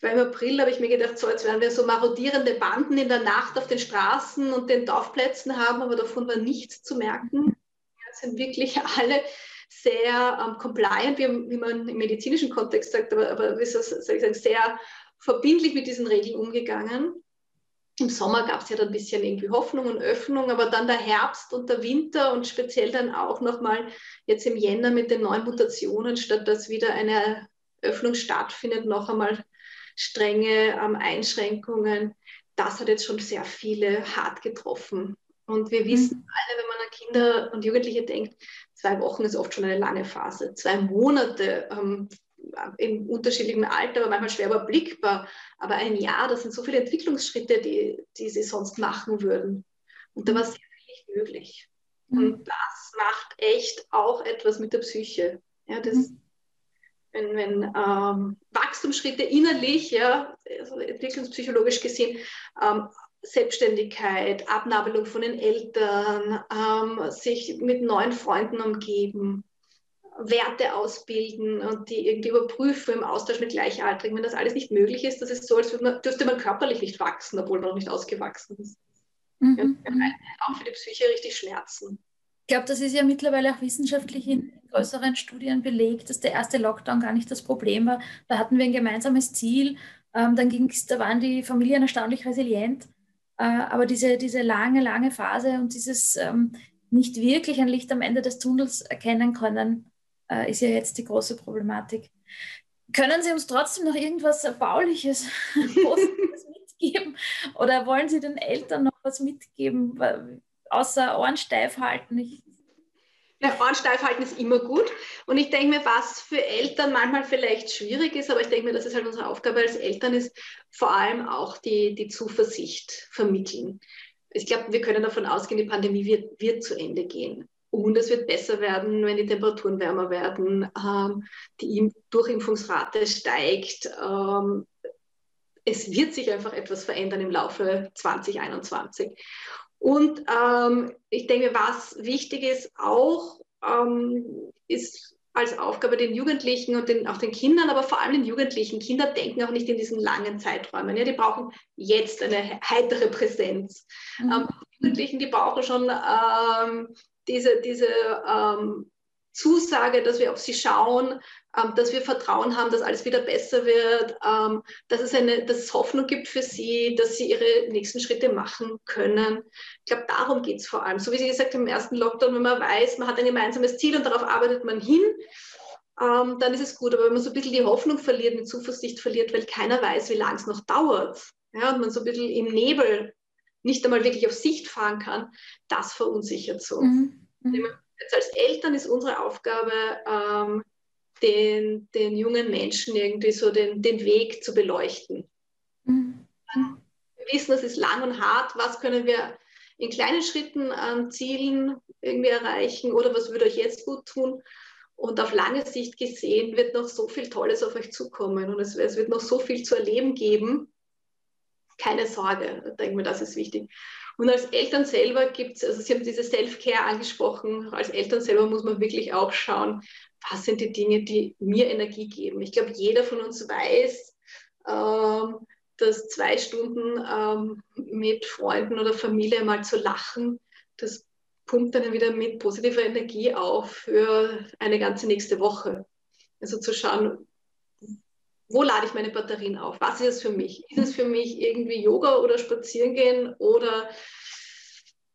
War 0.00 0.12
im 0.12 0.18
April, 0.18 0.60
habe 0.60 0.70
ich 0.70 0.80
mir 0.80 0.88
gedacht, 0.88 1.18
so 1.18 1.28
jetzt 1.28 1.44
werden 1.44 1.60
wir 1.60 1.70
so 1.70 1.84
marodierende 1.84 2.54
Banden 2.54 2.96
in 2.96 3.08
der 3.08 3.22
Nacht 3.22 3.58
auf 3.58 3.66
den 3.66 3.78
Straßen 3.78 4.52
und 4.52 4.70
den 4.70 4.86
Dorfplätzen 4.86 5.58
haben, 5.58 5.82
aber 5.82 5.96
davon 5.96 6.26
war 6.26 6.36
nichts 6.36 6.82
zu 6.82 6.96
merken. 6.96 7.46
Wir 7.46 8.12
sind 8.14 8.38
wirklich 8.38 8.78
alle 8.98 9.20
sehr 9.68 10.38
ähm, 10.40 10.58
compliant, 10.58 11.18
wie, 11.18 11.50
wie, 11.50 11.56
man 11.56 11.88
im 11.88 11.96
medizinischen 11.96 12.50
Kontext 12.50 12.92
sagt, 12.92 13.12
aber, 13.12 13.30
aber 13.30 13.58
wie 13.58 13.64
soll 13.64 13.82
ich 13.82 14.04
sagen, 14.04 14.34
sehr 14.34 14.78
verbindlich 15.18 15.74
mit 15.74 15.86
diesen 15.86 16.06
Regeln 16.06 16.36
umgegangen. 16.36 17.22
Im 17.98 18.08
Sommer 18.08 18.46
gab 18.46 18.62
es 18.62 18.70
ja 18.70 18.76
dann 18.76 18.88
ein 18.88 18.92
bisschen 18.92 19.22
irgendwie 19.22 19.50
Hoffnung 19.50 19.84
und 19.84 20.00
Öffnung, 20.00 20.50
aber 20.50 20.66
dann 20.70 20.86
der 20.86 20.96
Herbst 20.96 21.52
und 21.52 21.68
der 21.68 21.82
Winter 21.82 22.32
und 22.32 22.46
speziell 22.46 22.90
dann 22.90 23.14
auch 23.14 23.42
nochmal 23.42 23.88
jetzt 24.24 24.46
im 24.46 24.56
Jänner 24.56 24.90
mit 24.90 25.10
den 25.10 25.20
neuen 25.20 25.44
Mutationen, 25.44 26.16
statt 26.16 26.48
dass 26.48 26.70
wieder 26.70 26.94
eine 26.94 27.46
Öffnung 27.82 28.14
stattfindet, 28.14 28.86
noch 28.86 29.10
einmal 29.10 29.44
strenge 30.00 30.80
ähm, 30.82 30.96
Einschränkungen. 30.96 32.14
Das 32.56 32.80
hat 32.80 32.88
jetzt 32.88 33.04
schon 33.04 33.18
sehr 33.18 33.44
viele 33.44 34.04
hart 34.16 34.40
getroffen. 34.40 35.14
Und 35.44 35.70
wir 35.70 35.84
wissen 35.84 36.18
mhm. 36.18 36.26
alle, 36.26 36.58
wenn 36.58 36.68
man 36.68 36.78
an 36.78 36.90
Kinder 36.90 37.52
und 37.52 37.64
Jugendliche 37.64 38.02
denkt, 38.04 38.34
zwei 38.72 38.98
Wochen 39.00 39.24
ist 39.24 39.36
oft 39.36 39.52
schon 39.52 39.64
eine 39.64 39.78
lange 39.78 40.06
Phase. 40.06 40.54
Zwei 40.54 40.78
Monate 40.78 41.68
ähm, 41.70 42.08
im 42.78 43.10
unterschiedlichen 43.10 43.64
Alter, 43.64 44.00
aber 44.00 44.10
manchmal 44.10 44.30
schwer 44.30 44.46
überblickbar. 44.46 45.28
Aber 45.58 45.74
ein 45.74 45.96
Jahr, 45.96 46.28
das 46.28 46.42
sind 46.42 46.54
so 46.54 46.62
viele 46.62 46.78
Entwicklungsschritte, 46.78 47.60
die, 47.60 48.02
die 48.16 48.30
sie 48.30 48.42
sonst 48.42 48.78
machen 48.78 49.20
würden. 49.20 49.66
Und 50.14 50.28
da 50.28 50.34
war 50.34 50.44
sehr 50.44 50.54
viel 50.54 50.86
nicht 50.86 51.08
möglich. 51.14 51.68
Mhm. 52.08 52.18
Und 52.18 52.48
das 52.48 52.92
macht 52.96 53.34
echt 53.36 53.86
auch 53.90 54.24
etwas 54.24 54.60
mit 54.60 54.72
der 54.72 54.78
Psyche. 54.78 55.42
Ja, 55.66 55.80
das, 55.80 55.96
mhm. 55.96 56.22
Wenn, 57.12 57.36
wenn 57.36 57.62
ähm, 57.64 58.36
Wachstumsschritte 58.52 59.22
innerlich, 59.22 59.90
ja, 59.90 60.36
also 60.60 60.78
entwicklungspsychologisch 60.78 61.80
gesehen, 61.80 62.18
ähm, 62.62 62.88
Selbstständigkeit, 63.22 64.48
Abnabelung 64.48 65.06
von 65.06 65.22
den 65.22 65.38
Eltern, 65.38 66.42
ähm, 66.50 67.10
sich 67.10 67.58
mit 67.58 67.82
neuen 67.82 68.12
Freunden 68.12 68.60
umgeben, 68.60 69.44
Werte 70.18 70.74
ausbilden 70.74 71.60
und 71.60 71.88
die 71.90 72.06
irgendwie 72.06 72.30
überprüfen 72.30 72.94
im 72.94 73.04
Austausch 73.04 73.40
mit 73.40 73.50
Gleichaltrigen. 73.50 74.16
Wenn 74.16 74.22
das 74.22 74.34
alles 74.34 74.54
nicht 74.54 74.70
möglich 74.70 75.04
ist, 75.04 75.20
das 75.20 75.30
ist 75.30 75.46
so, 75.46 75.56
als 75.56 75.78
man, 75.80 76.00
dürfte 76.02 76.24
man 76.24 76.38
körperlich 76.38 76.80
nicht 76.80 77.00
wachsen, 77.00 77.38
obwohl 77.38 77.60
man 77.60 77.70
noch 77.70 77.76
nicht 77.76 77.88
ausgewachsen 77.88 78.56
ist. 78.58 78.78
Mhm. 79.40 79.78
Ja, 79.84 79.92
auch 80.46 80.56
für 80.56 80.64
die 80.64 80.72
Psyche 80.72 81.04
richtig 81.08 81.36
Schmerzen. 81.36 81.98
Ich 82.50 82.52
glaube, 82.52 82.66
das 82.66 82.80
ist 82.80 82.96
ja 82.96 83.04
mittlerweile 83.04 83.54
auch 83.54 83.60
wissenschaftlich 83.60 84.26
in 84.26 84.52
größeren 84.72 85.14
Studien 85.14 85.62
belegt, 85.62 86.10
dass 86.10 86.18
der 86.18 86.32
erste 86.32 86.58
Lockdown 86.58 86.98
gar 86.98 87.12
nicht 87.12 87.30
das 87.30 87.42
Problem 87.42 87.86
war. 87.86 88.00
Da 88.26 88.38
hatten 88.38 88.58
wir 88.58 88.64
ein 88.64 88.72
gemeinsames 88.72 89.32
Ziel. 89.32 89.76
Ähm, 90.14 90.34
dann 90.34 90.48
ging's, 90.48 90.84
da 90.84 90.98
waren 90.98 91.20
die 91.20 91.44
Familien 91.44 91.82
erstaunlich 91.82 92.26
resilient. 92.26 92.88
Äh, 93.38 93.44
aber 93.44 93.86
diese, 93.86 94.18
diese 94.18 94.42
lange, 94.42 94.80
lange 94.80 95.12
Phase 95.12 95.60
und 95.60 95.74
dieses 95.74 96.16
ähm, 96.16 96.50
nicht 96.90 97.14
wirklich 97.20 97.60
ein 97.60 97.68
Licht 97.68 97.92
am 97.92 98.02
Ende 98.02 98.20
des 98.20 98.40
Tunnels 98.40 98.80
erkennen 98.80 99.32
können, 99.32 99.88
äh, 100.28 100.50
ist 100.50 100.60
ja 100.60 100.70
jetzt 100.70 100.98
die 100.98 101.04
große 101.04 101.36
Problematik. 101.36 102.10
Können 102.92 103.22
Sie 103.22 103.30
uns 103.30 103.46
trotzdem 103.46 103.84
noch 103.84 103.94
irgendwas 103.94 104.42
Erbauliches, 104.42 105.24
mitgeben? 106.80 107.16
Oder 107.54 107.86
wollen 107.86 108.08
Sie 108.08 108.18
den 108.18 108.38
Eltern 108.38 108.82
noch 108.82 108.98
was 109.04 109.20
mitgeben, 109.20 109.96
außer 110.70 111.18
Ohren 111.18 111.36
steif 111.36 111.78
halten? 111.78 112.18
Ich, 112.18 112.42
ja, 113.40 113.56
Ohren 113.60 113.74
steif 113.74 114.02
halten 114.02 114.22
ist 114.22 114.38
immer 114.38 114.58
gut. 114.58 114.90
Und 115.26 115.38
ich 115.38 115.50
denke 115.50 115.68
mir, 115.68 115.84
was 115.84 116.20
für 116.20 116.44
Eltern 116.44 116.92
manchmal 116.92 117.24
vielleicht 117.24 117.70
schwierig 117.70 118.14
ist, 118.14 118.30
aber 118.30 118.40
ich 118.40 118.48
denke 118.48 118.66
mir, 118.66 118.72
das 118.72 118.86
ist 118.86 118.94
halt 118.94 119.06
unsere 119.06 119.26
Aufgabe 119.26 119.60
als 119.60 119.76
Eltern, 119.76 120.14
ist 120.14 120.36
vor 120.70 120.94
allem 120.94 121.26
auch 121.28 121.58
die, 121.58 121.94
die 121.94 122.08
Zuversicht 122.08 123.08
vermitteln. 123.10 123.80
Ich 124.30 124.46
glaube, 124.46 124.72
wir 124.72 124.80
können 124.80 125.02
davon 125.02 125.26
ausgehen, 125.26 125.58
die 125.58 125.68
Pandemie 125.68 126.04
wird, 126.04 126.40
wird 126.40 126.62
zu 126.62 126.78
Ende 126.78 127.06
gehen. 127.06 127.48
Und 127.70 127.96
es 127.96 128.10
wird 128.10 128.26
besser 128.26 128.60
werden, 128.60 129.04
wenn 129.06 129.16
die 129.16 129.26
Temperaturen 129.26 129.78
wärmer 129.78 130.10
werden, 130.10 130.68
ähm, 130.76 131.24
die 131.60 131.92
Durchimpfungsrate 132.10 133.06
steigt. 133.06 133.88
Ähm, 134.02 134.66
es 135.64 135.90
wird 135.90 136.14
sich 136.14 136.30
einfach 136.32 136.52
etwas 136.52 136.84
verändern 136.84 137.20
im 137.20 137.30
Laufe 137.30 137.90
2021. 137.94 139.10
Und 139.78 140.24
ähm, 140.30 140.92
ich 141.08 141.26
denke, 141.26 141.52
was 141.54 141.96
wichtig 141.98 142.42
ist 142.42 142.70
auch, 142.76 143.40
ähm, 143.66 144.52
ist 144.68 145.16
als 145.32 145.58
Aufgabe 145.58 145.96
den 145.96 146.14
Jugendlichen 146.14 146.76
und 146.76 146.88
den, 146.88 147.06
auch 147.06 147.18
den 147.18 147.30
Kindern, 147.30 147.70
aber 147.70 147.82
vor 147.82 148.00
allem 148.00 148.12
den 148.12 148.24
Jugendlichen. 148.24 148.80
Kinder 148.80 149.06
denken 149.06 149.42
auch 149.44 149.50
nicht 149.50 149.68
in 149.68 149.76
diesen 149.76 150.00
langen 150.00 150.38
Zeiträumen. 150.38 150.96
Ja, 150.96 151.04
die 151.04 151.12
brauchen 151.12 151.52
jetzt 151.76 152.22
eine 152.22 152.60
heitere 152.68 153.08
Präsenz. 153.08 153.86
Mhm. 154.18 154.32
Ähm, 154.32 154.48
Jugendlichen, 154.80 155.18
die 155.18 155.26
brauchen 155.26 155.62
schon 155.62 155.90
ähm, 155.90 156.88
diese, 157.28 157.60
diese 157.60 157.86
ähm, 158.26 158.90
Zusage, 159.32 160.02
dass 160.02 160.18
wir 160.18 160.32
auf 160.32 160.38
sie 160.38 160.54
schauen, 160.54 161.20
dass 161.52 161.92
wir 161.92 162.00
Vertrauen 162.00 162.56
haben, 162.56 162.70
dass 162.70 162.82
alles 162.82 163.04
wieder 163.04 163.20
besser 163.20 163.64
wird, 163.66 164.16
ähm, 164.24 164.62
dass, 164.88 165.00
es 165.00 165.14
eine, 165.14 165.44
dass 165.44 165.58
es 165.58 165.74
Hoffnung 165.74 166.06
gibt 166.06 166.28
für 166.28 166.42
sie, 166.42 166.94
dass 166.94 167.16
sie 167.16 167.30
ihre 167.30 167.68
nächsten 167.70 168.00
Schritte 168.00 168.28
machen 168.32 168.78
können. 168.84 169.42
Ich 169.84 169.86
glaube, 169.86 170.04
darum 170.06 170.42
geht 170.42 170.60
es 170.60 170.68
vor 170.68 170.84
allem. 170.84 170.98
So 170.98 171.10
wie 171.12 171.18
Sie 171.18 171.26
gesagt 171.26 171.54
haben, 171.54 171.62
im 171.62 171.66
ersten 171.66 171.96
Lockdown, 171.96 172.34
wenn 172.34 172.42
man 172.42 172.60
weiß, 172.60 172.98
man 172.98 173.08
hat 173.08 173.18
ein 173.18 173.24
gemeinsames 173.24 173.78
Ziel 173.78 173.96
und 173.96 174.06
darauf 174.06 174.22
arbeitet 174.22 174.64
man 174.64 174.80
hin, 174.80 175.02
ähm, 176.00 176.38
dann 176.38 176.54
ist 176.54 176.62
es 176.62 176.76
gut. 176.76 176.94
Aber 176.94 177.04
wenn 177.04 177.14
man 177.14 177.22
so 177.22 177.30
ein 177.30 177.34
bisschen 177.34 177.52
die 177.52 177.64
Hoffnung 177.64 177.98
verliert, 177.98 178.38
die 178.38 178.44
Zuversicht 178.44 179.00
verliert, 179.00 179.32
weil 179.32 179.44
keiner 179.44 179.82
weiß, 179.82 180.10
wie 180.10 180.14
lange 180.14 180.36
es 180.36 180.46
noch 180.46 180.60
dauert, 180.60 181.20
ja, 181.52 181.74
und 181.74 181.80
man 181.80 181.90
so 181.90 182.00
ein 182.00 182.04
bisschen 182.04 182.30
im 182.30 182.46
Nebel 182.46 183.12
nicht 183.62 183.84
einmal 183.84 184.04
wirklich 184.04 184.26
auf 184.26 184.32
Sicht 184.32 184.68
fahren 184.68 185.00
kann, 185.00 185.30
das 185.68 185.92
verunsichert 185.92 186.62
so. 186.62 186.80
Mhm. 186.80 187.26
Mhm. 187.40 187.66
Jetzt 188.00 188.14
als 188.14 188.28
Eltern 188.28 188.74
ist 188.74 188.86
unsere 188.86 189.20
Aufgabe, 189.20 189.72
ähm, 190.06 190.62
den, 191.22 191.88
den 191.94 192.16
jungen 192.16 192.50
Menschen 192.50 192.96
irgendwie 192.96 193.32
so 193.32 193.50
den, 193.50 193.82
den 193.82 194.00
Weg 194.00 194.42
zu 194.42 194.54
beleuchten. 194.54 195.28
Mhm. 195.84 196.26
Wir 197.16 197.26
wissen, 197.32 197.52
es 197.52 197.62
ist 197.62 197.76
lang 197.76 198.02
und 198.02 198.20
hart. 198.20 198.52
Was 198.56 198.80
können 198.80 199.06
wir 199.06 199.36
in 199.78 199.90
kleinen 199.90 200.22
Schritten 200.22 200.72
an 200.72 201.10
Zielen 201.10 201.76
irgendwie 202.00 202.30
erreichen 202.30 202.92
oder 202.92 203.14
was 203.14 203.30
würde 203.30 203.44
euch 203.44 203.56
jetzt 203.56 203.84
gut 203.84 204.06
tun? 204.06 204.42
Und 204.96 205.18
auf 205.20 205.32
lange 205.32 205.64
Sicht 205.64 205.98
gesehen 205.98 206.56
wird 206.56 206.74
noch 206.74 206.88
so 206.88 207.08
viel 207.08 207.30
Tolles 207.30 207.62
auf 207.62 207.74
euch 207.74 207.90
zukommen 207.92 208.52
und 208.52 208.60
es, 208.60 208.76
es 208.76 208.96
wird 208.96 209.08
noch 209.08 209.20
so 209.20 209.38
viel 209.38 209.62
zu 209.62 209.74
erleben 209.76 210.14
geben 210.14 210.70
keine 211.80 212.06
Sorge. 212.06 212.62
Ich 212.68 212.76
denke 212.76 212.96
mir, 212.96 213.02
das 213.02 213.22
ist 213.22 213.36
wichtig. 213.36 213.70
Und 214.20 214.28
als 214.28 214.44
Eltern 214.44 214.84
selber 214.84 215.30
gibt 215.30 215.56
es, 215.56 215.64
also 215.64 215.80
Sie 215.80 215.94
haben 215.94 216.04
diese 216.04 216.22
Self-Care 216.22 216.84
angesprochen, 216.84 217.72
als 217.72 217.88
Eltern 217.88 218.20
selber 218.20 218.44
muss 218.44 218.64
man 218.64 218.78
wirklich 218.78 219.14
auch 219.14 219.32
schauen, 219.32 219.80
was 220.30 220.44
sind 220.44 220.60
die 220.60 220.72
Dinge, 220.72 221.04
die 221.04 221.34
mir 221.38 221.68
Energie 221.68 222.06
geben. 222.06 222.42
Ich 222.42 222.52
glaube, 222.52 222.72
jeder 222.72 223.02
von 223.02 223.22
uns 223.22 223.48
weiß, 223.48 224.14
ähm, 224.68 225.38
dass 225.78 226.10
zwei 226.10 226.36
Stunden 226.36 227.02
ähm, 227.10 227.62
mit 227.76 228.26
Freunden 228.26 228.78
oder 228.78 228.92
Familie 228.92 229.42
mal 229.42 229.64
zu 229.64 229.78
lachen, 229.78 230.38
das 230.76 231.06
pumpt 231.46 231.74
dann 231.74 231.90
wieder 231.94 232.12
mit 232.12 232.40
positiver 232.40 232.82
Energie 232.82 233.32
auf 233.34 233.70
für 233.70 234.46
eine 234.58 234.78
ganze 234.78 235.06
nächste 235.06 235.40
Woche. 235.40 235.86
Also 236.42 236.60
zu 236.60 236.74
schauen, 236.74 237.26
wo 238.50 238.64
lade 238.64 238.86
ich 238.86 238.94
meine 238.94 239.10
Batterien 239.10 239.56
auf? 239.56 239.80
Was 239.80 240.00
ist 240.00 240.16
es 240.16 240.22
für 240.22 240.30
mich? 240.30 240.64
Ist 240.70 240.78
es 240.78 240.94
für 240.94 241.04
mich 241.04 241.40
irgendwie 241.40 241.82
Yoga 241.82 242.16
oder 242.16 242.36
spazieren 242.36 242.94
gehen 242.94 243.34
oder 243.38 243.88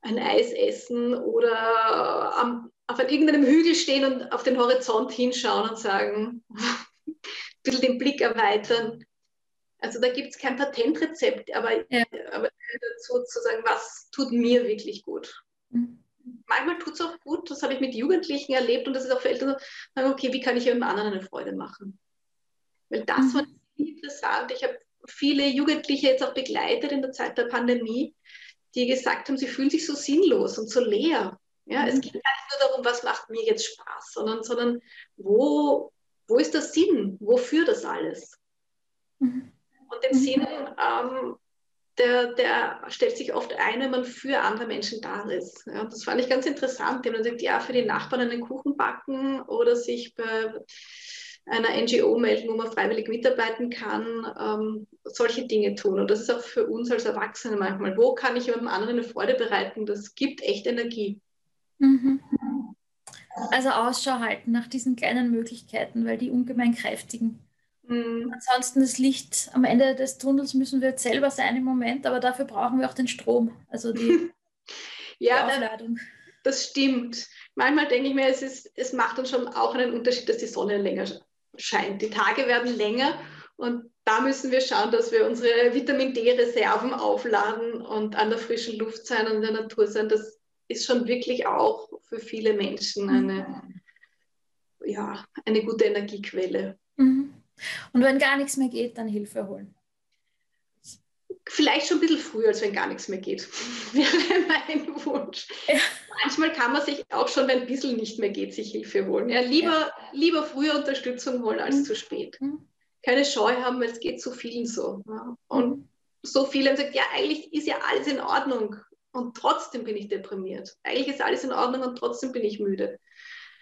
ein 0.01 0.17
Eis 0.17 0.53
essen 0.53 1.13
oder 1.13 2.37
am, 2.37 2.71
auf 2.87 2.99
irgendeinem 2.99 3.45
Hügel 3.45 3.75
stehen 3.75 4.05
und 4.05 4.31
auf 4.31 4.43
den 4.43 4.57
Horizont 4.57 5.11
hinschauen 5.11 5.69
und 5.69 5.77
sagen, 5.77 6.43
ein 6.49 7.15
bisschen 7.63 7.81
den 7.81 7.97
Blick 7.97 8.21
erweitern. 8.21 9.03
Also 9.79 9.99
da 9.99 10.09
gibt 10.13 10.29
es 10.29 10.37
kein 10.37 10.55
Patentrezept, 10.55 11.53
aber, 11.53 11.91
ja. 11.91 12.03
aber 12.31 12.49
dazu 12.81 13.21
zu 13.25 13.41
sagen, 13.41 13.63
was 13.65 14.09
tut 14.11 14.31
mir 14.31 14.65
wirklich 14.65 15.03
gut. 15.03 15.43
Mhm. 15.71 16.01
Manchmal 16.47 16.79
tut 16.79 16.93
es 16.93 17.01
auch 17.01 17.19
gut, 17.19 17.51
das 17.51 17.61
habe 17.63 17.73
ich 17.73 17.81
mit 17.81 17.93
Jugendlichen 17.93 18.53
erlebt 18.53 18.87
und 18.87 18.93
das 18.93 19.03
ist 19.03 19.11
auch 19.11 19.21
für 19.21 19.29
Eltern 19.29 19.57
sagen, 19.93 20.11
okay, 20.11 20.31
wie 20.31 20.41
kann 20.41 20.55
ich 20.55 20.69
einem 20.71 20.83
anderen 20.83 21.13
eine 21.13 21.21
Freude 21.21 21.53
machen? 21.53 21.99
Weil 22.89 23.05
das 23.05 23.17
mhm. 23.17 23.33
war 23.35 23.43
interessant. 23.77 24.51
Ich 24.51 24.63
habe 24.63 24.77
viele 25.07 25.47
Jugendliche 25.47 26.07
jetzt 26.07 26.23
auch 26.23 26.33
begleitet 26.33 26.91
in 26.91 27.01
der 27.01 27.11
Zeit 27.11 27.37
der 27.37 27.45
Pandemie, 27.45 28.15
die 28.73 28.87
gesagt 28.87 29.29
haben, 29.29 29.37
sie 29.37 29.47
fühlen 29.47 29.69
sich 29.69 29.85
so 29.85 29.95
sinnlos 29.95 30.57
und 30.57 30.69
so 30.69 30.81
leer. 30.81 31.39
Ja, 31.65 31.83
mhm. 31.83 31.87
Es 31.87 32.01
geht 32.01 32.13
gar 32.13 32.19
nicht 32.19 32.59
nur 32.59 32.69
darum, 32.69 32.85
was 32.85 33.03
macht 33.03 33.29
mir 33.29 33.43
jetzt 33.43 33.65
Spaß, 33.65 34.11
sondern, 34.13 34.43
sondern 34.43 34.81
wo, 35.17 35.91
wo 36.27 36.37
ist 36.37 36.53
der 36.53 36.61
Sinn? 36.61 37.17
Wofür 37.19 37.65
das 37.65 37.85
alles? 37.85 38.37
Mhm. 39.19 39.51
Und 39.89 40.03
den 40.03 40.17
mhm. 40.17 40.23
Sinn, 40.23 40.47
ähm, 40.77 41.35
der, 41.97 42.33
der 42.33 42.83
stellt 42.89 43.17
sich 43.17 43.33
oft 43.33 43.53
ein, 43.53 43.79
wenn 43.79 43.91
man 43.91 44.03
für 44.03 44.39
andere 44.39 44.67
Menschen 44.67 45.01
da 45.01 45.23
ist. 45.29 45.65
Ja, 45.65 45.85
das 45.85 46.03
fand 46.03 46.19
ich 46.19 46.29
ganz 46.29 46.45
interessant. 46.45 47.05
Die 47.05 47.09
haben 47.09 47.17
gesagt, 47.17 47.41
ja, 47.41 47.59
für 47.59 47.73
die 47.73 47.85
Nachbarn 47.85 48.21
einen 48.21 48.41
Kuchen 48.41 48.75
backen 48.75 49.41
oder 49.41 49.75
sich 49.75 50.13
bei 50.15 50.53
einer 51.45 51.69
NGO 51.81 52.17
melden, 52.17 52.49
wo 52.49 52.55
man 52.55 52.71
freiwillig 52.71 53.07
mitarbeiten 53.07 53.69
kann, 53.69 54.05
ähm, 54.39 54.87
solche 55.03 55.47
Dinge 55.47 55.75
tun. 55.75 55.99
Und 55.99 56.09
das 56.09 56.19
ist 56.19 56.31
auch 56.31 56.41
für 56.41 56.65
uns 56.65 56.91
als 56.91 57.05
Erwachsene 57.05 57.55
manchmal. 57.55 57.95
Wo 57.97 58.15
kann 58.15 58.35
ich 58.35 58.45
jemandem 58.45 58.69
anderen 58.69 58.97
eine 58.97 59.03
Freude 59.03 59.35
bereiten? 59.35 59.85
Das 59.85 60.15
gibt 60.15 60.41
echt 60.41 60.65
Energie. 60.65 61.19
Mhm. 61.77 62.19
Also 63.51 63.69
Ausschau 63.69 64.19
halten 64.19 64.51
nach 64.51 64.67
diesen 64.67 64.95
kleinen 64.95 65.29
Möglichkeiten, 65.29 66.05
weil 66.05 66.17
die 66.17 66.31
ungemein 66.31 66.73
kräftigen. 66.73 67.39
Mhm. 67.83 68.33
Ansonsten 68.33 68.79
das 68.79 68.97
Licht 68.97 69.49
am 69.53 69.65
Ende 69.65 69.93
des 69.93 70.17
Tunnels 70.17 70.53
müssen 70.53 70.81
wir 70.81 70.89
jetzt 70.89 71.03
selber 71.03 71.29
sein 71.29 71.57
im 71.57 71.63
Moment, 71.63 72.07
aber 72.07 72.19
dafür 72.19 72.45
brauchen 72.45 72.79
wir 72.79 72.89
auch 72.89 72.93
den 72.93 73.07
Strom, 73.07 73.51
also 73.69 73.93
die, 73.93 74.31
ja, 75.19 75.47
die 75.47 75.53
Aufladung. 75.53 75.99
Das 76.43 76.65
stimmt. 76.65 77.27
Manchmal 77.55 77.87
denke 77.87 78.07
ich 78.07 78.13
mir, 78.15 78.27
es, 78.27 78.41
ist, 78.41 78.71
es 78.75 78.93
macht 78.93 79.17
dann 79.17 79.25
schon 79.25 79.47
auch 79.47 79.73
einen 79.73 79.93
Unterschied, 79.93 80.29
dass 80.29 80.37
die 80.37 80.47
Sonne 80.47 80.77
länger 80.77 81.05
scheint. 81.57 82.01
Die 82.01 82.09
Tage 82.09 82.47
werden 82.47 82.75
länger 82.75 83.19
und 83.57 83.91
da 84.03 84.21
müssen 84.21 84.51
wir 84.51 84.61
schauen, 84.61 84.91
dass 84.91 85.11
wir 85.11 85.25
unsere 85.25 85.73
Vitamin 85.73 86.13
D-Reserven 86.13 86.93
aufladen 86.93 87.81
und 87.81 88.15
an 88.15 88.29
der 88.29 88.37
frischen 88.37 88.77
Luft 88.77 89.07
sein 89.07 89.27
und 89.27 89.37
in 89.37 89.41
der 89.41 89.51
Natur 89.51 89.87
sein. 89.87 90.09
Das 90.09 90.39
ist 90.67 90.85
schon 90.85 91.07
wirklich 91.07 91.47
auch 91.47 91.89
für 92.03 92.19
viele 92.19 92.53
Menschen 92.53 93.09
eine, 93.09 93.63
ja, 94.83 95.25
eine 95.45 95.63
gute 95.63 95.85
Energiequelle. 95.85 96.77
Mhm. 96.97 97.33
Und 97.93 98.03
wenn 98.03 98.19
gar 98.19 98.37
nichts 98.37 98.57
mehr 98.57 98.69
geht, 98.69 98.97
dann 98.97 99.07
Hilfe 99.07 99.47
holen. 99.47 99.75
Vielleicht 101.47 101.87
schon 101.87 101.97
ein 101.97 102.01
bisschen 102.01 102.17
früher, 102.17 102.47
als 102.47 102.61
wenn 102.61 102.73
gar 102.73 102.87
nichts 102.87 103.07
mehr 103.07 103.19
geht, 103.19 103.47
wäre 103.93 104.07
mein 104.47 105.05
Wunsch. 105.05 105.47
Ja. 105.67 105.75
Manchmal 106.23 106.51
kann 106.53 106.73
man 106.73 106.83
sich 106.83 107.03
auch 107.11 107.27
schon, 107.27 107.47
wenn 107.47 107.61
ein 107.61 107.67
bisschen 107.67 107.97
nicht 107.97 108.19
mehr 108.19 108.29
geht, 108.29 108.53
sich 108.53 108.71
Hilfe 108.71 109.05
holen. 109.05 109.29
Ja, 109.29 109.41
lieber, 109.41 109.67
ja. 109.67 109.93
lieber 110.11 110.43
früher 110.43 110.75
Unterstützung 110.75 111.43
holen 111.43 111.59
als 111.59 111.75
mhm. 111.75 111.83
zu 111.85 111.95
spät. 111.95 112.37
Mhm. 112.39 112.67
Keine 113.03 113.25
Scheu 113.25 113.53
haben, 113.57 113.79
weil 113.79 113.91
es 113.91 113.99
geht 113.99 114.21
so 114.21 114.31
vielen 114.31 114.65
so. 114.65 115.03
Ja. 115.07 115.37
Und 115.47 115.69
mhm. 115.69 115.89
so 116.23 116.45
viele 116.45 116.75
sagen, 116.75 116.93
ja, 116.93 117.03
eigentlich 117.13 117.53
ist 117.53 117.67
ja 117.67 117.75
alles 117.91 118.07
in 118.07 118.19
Ordnung 118.19 118.77
und 119.11 119.37
trotzdem 119.37 119.83
bin 119.83 119.95
ich 119.95 120.07
deprimiert. 120.07 120.75
Eigentlich 120.83 121.09
ist 121.09 121.21
alles 121.21 121.43
in 121.43 121.51
Ordnung 121.51 121.83
und 121.83 121.97
trotzdem 121.97 122.31
bin 122.31 122.43
ich 122.43 122.59
müde. 122.59 122.97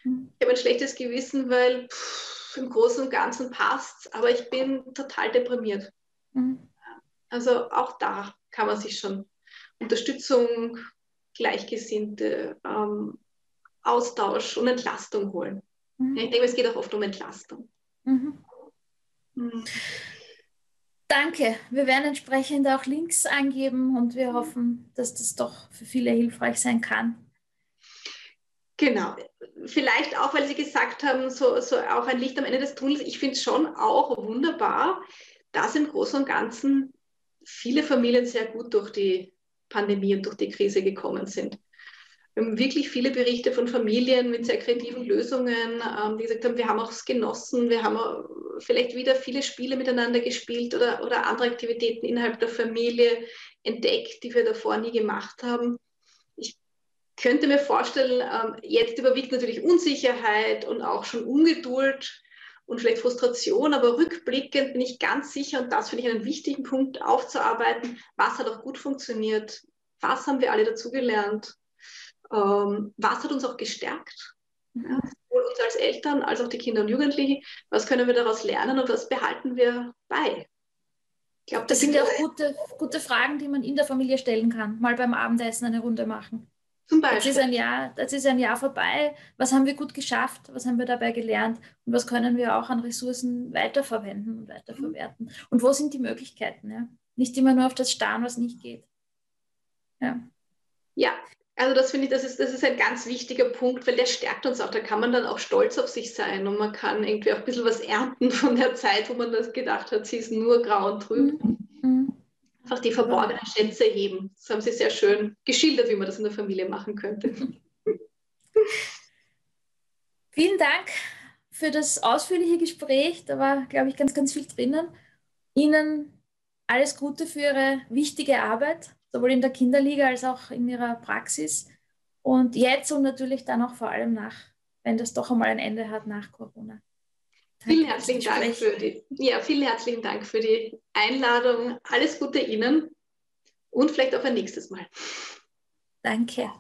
Mhm. 0.06 0.32
Ich 0.40 0.46
habe 0.46 0.56
ein 0.56 0.62
schlechtes 0.62 0.96
Gewissen, 0.96 1.50
weil 1.50 1.90
pff, 1.90 2.56
im 2.56 2.70
Großen 2.70 3.04
und 3.04 3.10
Ganzen 3.10 3.52
passt 3.52 4.14
aber 4.14 4.30
ich 4.30 4.50
bin 4.50 4.94
total 4.94 5.32
deprimiert. 5.32 5.92
Mhm. 6.32 6.70
Also 7.34 7.72
auch 7.72 7.98
da 7.98 8.32
kann 8.52 8.68
man 8.68 8.80
sich 8.80 9.00
schon 9.00 9.28
Unterstützung, 9.80 10.78
Gleichgesinnte, 11.36 12.62
ähm, 12.64 13.18
Austausch 13.82 14.56
und 14.56 14.68
Entlastung 14.68 15.34
holen. 15.34 15.64
Mhm. 15.98 16.16
Ich 16.16 16.30
denke, 16.30 16.46
es 16.46 16.56
geht 16.56 16.68
auch 16.68 16.76
oft 16.76 16.94
um 16.94 17.02
Entlastung. 17.02 17.70
Mhm. 18.04 18.38
Mhm. 19.34 19.64
Danke. 21.08 21.56
Wir 21.72 21.88
werden 21.88 22.06
entsprechend 22.06 22.68
auch 22.68 22.86
Links 22.86 23.26
angeben 23.26 23.98
und 23.98 24.14
wir 24.14 24.34
hoffen, 24.34 24.92
dass 24.94 25.16
das 25.16 25.34
doch 25.34 25.72
für 25.72 25.86
viele 25.86 26.12
hilfreich 26.12 26.62
sein 26.62 26.82
kann. 26.82 27.16
Genau. 28.78 29.16
Vielleicht 29.66 30.20
auch, 30.20 30.36
weil 30.36 30.48
Sie 30.48 30.56
gesagt 30.56 31.02
haben, 31.02 31.32
so, 31.32 31.60
so 31.62 31.78
auch 31.80 32.06
ein 32.06 32.20
Licht 32.20 32.38
am 32.38 32.46
Ende 32.46 32.60
des 32.60 32.76
Tunnels. 32.76 33.02
Ich 33.02 33.18
finde 33.18 33.34
es 33.34 33.42
schon 33.42 33.76
auch 33.76 34.18
wunderbar, 34.18 35.02
dass 35.52 35.76
im 35.76 35.88
Großen 35.88 36.20
und 36.20 36.28
Ganzen 36.28 36.94
viele 37.46 37.84
Familien 37.84 38.26
sehr 38.26 38.46
gut 38.46 38.74
durch 38.74 38.92
die 38.92 39.34
Pandemie 39.70 40.16
und 40.16 40.26
durch 40.26 40.36
die 40.36 40.50
Krise 40.50 40.84
gekommen 40.84 41.26
sind. 41.26 41.58
Wir 42.36 42.44
haben 42.44 42.58
wirklich 42.58 42.90
viele 42.90 43.12
Berichte 43.12 43.52
von 43.52 43.68
Familien 43.68 44.32
mit 44.32 44.46
sehr 44.46 44.58
kreativen 44.58 45.06
Lösungen, 45.06 45.82
ähm, 45.82 46.18
die 46.18 46.24
gesagt 46.24 46.46
haben, 46.46 46.58
wir 46.58 46.68
haben 46.68 46.80
auch 46.80 46.92
es 46.92 47.06
genossen, 47.06 47.70
wir 47.70 47.84
haben 47.84 48.00
vielleicht 48.60 48.96
wieder 48.96 49.14
viele 49.16 49.44
Spiele 49.44 49.78
miteinander 49.78 50.20
gespielt 50.20 50.74
oder, 50.74 51.04
oder 51.04 51.28
andere 51.28 51.50
Aktivitäten 51.50 52.08
innerhalb 52.08 52.40
der 52.40 52.50
Familie 52.50 53.28
entdeckt, 53.62 54.24
die 54.24 54.34
wir 54.34 54.44
davor 54.44 54.78
nie 54.78 54.92
gemacht 54.92 55.44
haben. 55.44 55.78
Ich 56.36 56.58
könnte 57.18 57.46
mir 57.46 57.60
vorstellen, 57.60 58.22
ähm, 58.22 58.56
jetzt 58.64 58.98
überwiegt 58.98 59.32
natürlich 59.32 59.62
Unsicherheit 59.62 60.68
und 60.68 60.82
auch 60.82 61.04
schon 61.04 61.26
Ungeduld 61.26 62.24
und 62.66 62.80
vielleicht 62.80 63.02
Frustration, 63.02 63.74
aber 63.74 63.98
rückblickend 63.98 64.74
bin 64.74 64.82
ich 64.82 65.00
ganz 65.00 65.34
sicher, 65.34 65.62
und 65.62 65.72
das 65.72 65.90
finde 65.90 66.06
ich 66.06 66.10
einen 66.10 66.26
wichtigen 66.26 66.64
Punkt 66.64 67.02
aufzuarbeiten, 67.02 68.00
was 68.16 68.38
hat 68.38 68.48
auch 68.48 68.62
gut 68.62 68.78
funktioniert, 68.78 69.62
was 70.00 70.28
haben 70.28 70.40
wir 70.40 70.52
alle 70.52 70.66
dazugelernt, 70.66 71.56
ähm, 72.32 72.94
was 72.98 73.24
hat 73.24 73.32
uns 73.32 73.46
auch 73.46 73.58
gestärkt, 73.58 74.36
ja, 74.76 75.00
sowohl 75.30 75.44
uns 75.44 75.60
als 75.60 75.76
Eltern 75.76 76.24
als 76.24 76.42
auch 76.42 76.48
die 76.48 76.58
Kinder 76.58 76.82
und 76.82 76.90
Jugendlichen, 76.90 77.44
was 77.70 77.86
können 77.86 78.08
wir 78.08 78.14
daraus 78.14 78.44
lernen 78.44 78.80
und 78.80 78.90
was 78.90 79.10
behalten 79.10 79.56
wir 79.56 79.94
bei. 80.08 80.48
Ich 81.46 81.52
glaube, 81.52 81.68
das, 81.68 81.80
das 81.80 81.82
sind 81.82 81.94
ja 81.94 82.04
auch 82.04 82.18
gute, 82.18 82.56
gute 82.80 83.00
Fragen, 83.02 83.38
die 83.38 83.50
man 83.50 83.64
in 83.64 83.76
der 83.76 83.86
Familie 83.86 84.18
stellen 84.18 84.50
kann. 84.50 84.80
Mal 84.80 84.96
beim 84.96 85.14
Abendessen 85.14 85.66
eine 85.66 85.82
Runde 85.82 86.06
machen. 86.06 86.50
Zum 86.88 87.02
Beispiel. 87.02 87.18
Das 87.18 87.26
ist, 87.26 87.40
ein 87.40 87.54
Jahr, 87.54 87.94
das 87.96 88.14
ist 88.14 88.26
ein 88.26 88.40
Jahr 88.40 88.58
vorbei. 88.58 89.16
Was 89.38 89.54
haben 89.54 89.66
wir 89.66 89.74
gut 89.74 89.94
geschafft? 89.94 90.42
Was 90.54 90.66
haben 90.66 90.78
wir 90.78 90.86
dabei 90.86 91.12
gelernt? 91.12 91.60
Und 91.86 91.94
was 91.94 92.08
können 92.08 92.36
wir 92.36 92.58
auch 92.58 92.70
an 92.70 92.82
Ressourcen 92.82 93.54
weiterverwenden 93.54 94.40
und 94.40 94.48
weiterverwerten? 94.50 95.32
Und 95.50 95.62
wo 95.62 95.72
sind 95.72 95.94
die 95.94 96.00
Möglichkeiten? 96.00 96.70
Ja? 96.70 96.88
Nicht 97.16 97.38
immer 97.38 97.54
nur 97.54 97.66
auf 97.66 97.76
das 97.76 97.92
starren, 97.92 98.24
was 98.24 98.38
nicht 98.38 98.62
geht. 98.62 98.86
Ja, 100.02 100.20
ja 100.96 101.14
also 101.56 101.76
das 101.76 101.92
finde 101.92 102.08
ich, 102.08 102.12
das 102.12 102.24
ist, 102.24 102.40
das 102.40 102.52
ist 102.52 102.64
ein 102.64 102.78
ganz 102.78 103.06
wichtiger 103.06 103.46
Punkt, 103.46 103.86
weil 103.86 103.96
der 103.96 104.08
stärkt 104.08 104.46
uns 104.46 104.60
auch. 104.60 104.72
Da 104.72 104.80
kann 104.80 105.00
man 105.00 105.12
dann 105.12 105.26
auch 105.26 105.38
stolz 105.38 105.78
auf 105.78 105.88
sich 105.88 106.16
sein 106.16 106.48
und 106.48 106.58
man 106.58 106.72
kann 106.72 107.04
irgendwie 107.04 107.32
auch 107.32 107.38
ein 107.38 107.46
bisschen 107.46 107.66
was 107.66 107.80
ernten 107.80 108.32
von 108.32 108.56
der 108.56 108.76
Zeit, 108.76 109.10
wo 109.10 109.14
man 109.14 109.32
das 109.32 109.54
gedacht 109.54 109.92
hat, 109.92 110.08
sie 110.08 110.18
ist 110.18 110.32
nur 110.32 110.64
grau 110.64 110.94
und 110.94 111.04
trüb. 111.04 111.44
Mhm. 111.82 112.14
Einfach 112.64 112.80
die 112.80 112.92
verborgenen 112.92 113.46
Schätze 113.46 113.84
heben. 113.86 114.32
Das 114.36 114.50
haben 114.50 114.62
Sie 114.62 114.72
sehr 114.72 114.90
schön 114.90 115.36
geschildert, 115.46 115.90
wie 115.90 115.96
man 115.96 116.08
das 116.08 116.18
in 116.18 116.24
der 116.24 116.34
Familie 116.34 116.68
machen 116.68 116.96
könnte. 116.96 117.34
Vielen 120.32 120.58
Dank 120.58 120.90
für 121.52 121.70
das 121.70 122.02
ausführliche 122.02 122.58
Gespräch. 122.58 123.26
Da 123.26 123.38
war, 123.38 123.66
glaube 123.68 123.90
ich, 123.90 123.96
ganz, 123.96 124.14
ganz 124.14 124.34
viel 124.34 124.48
drinnen. 124.48 124.88
Ihnen 125.54 126.14
alles 126.66 126.98
Gute 126.98 127.28
für 127.28 127.42
Ihre 127.42 127.82
wichtige 127.90 128.42
Arbeit, 128.42 128.96
sowohl 129.12 129.32
in 129.32 129.42
der 129.42 129.52
Kinderliga 129.52 130.08
als 130.08 130.24
auch 130.24 130.50
in 130.50 130.68
Ihrer 130.68 130.96
Praxis. 130.96 131.68
Und 132.24 132.56
jetzt 132.56 132.92
und 132.92 133.04
natürlich 133.04 133.46
dann 133.46 133.62
auch 133.62 133.76
vor 133.76 133.90
allem 133.90 134.14
nach, 134.14 134.36
wenn 134.84 134.98
das 134.98 135.14
doch 135.14 135.30
einmal 135.30 135.50
ein 135.50 135.60
Ende 135.60 135.90
hat 135.90 136.08
nach 136.08 136.32
Corona. 136.32 136.82
Vielen 137.66 137.86
herzlichen 137.86 138.24
Dank 138.24 138.56
für 138.56 138.78
die, 138.78 139.04
ja, 139.10 139.40
vielen 139.40 139.64
herzlichen 139.64 140.02
Dank 140.02 140.26
für 140.26 140.40
die 140.40 140.78
Einladung. 140.94 141.78
Alles 141.84 142.20
Gute 142.20 142.40
Ihnen 142.40 142.96
und 143.70 143.92
vielleicht 143.92 144.16
auch 144.16 144.24
ein 144.24 144.34
nächstes 144.34 144.70
Mal. 144.70 144.86
Danke. 146.02 146.52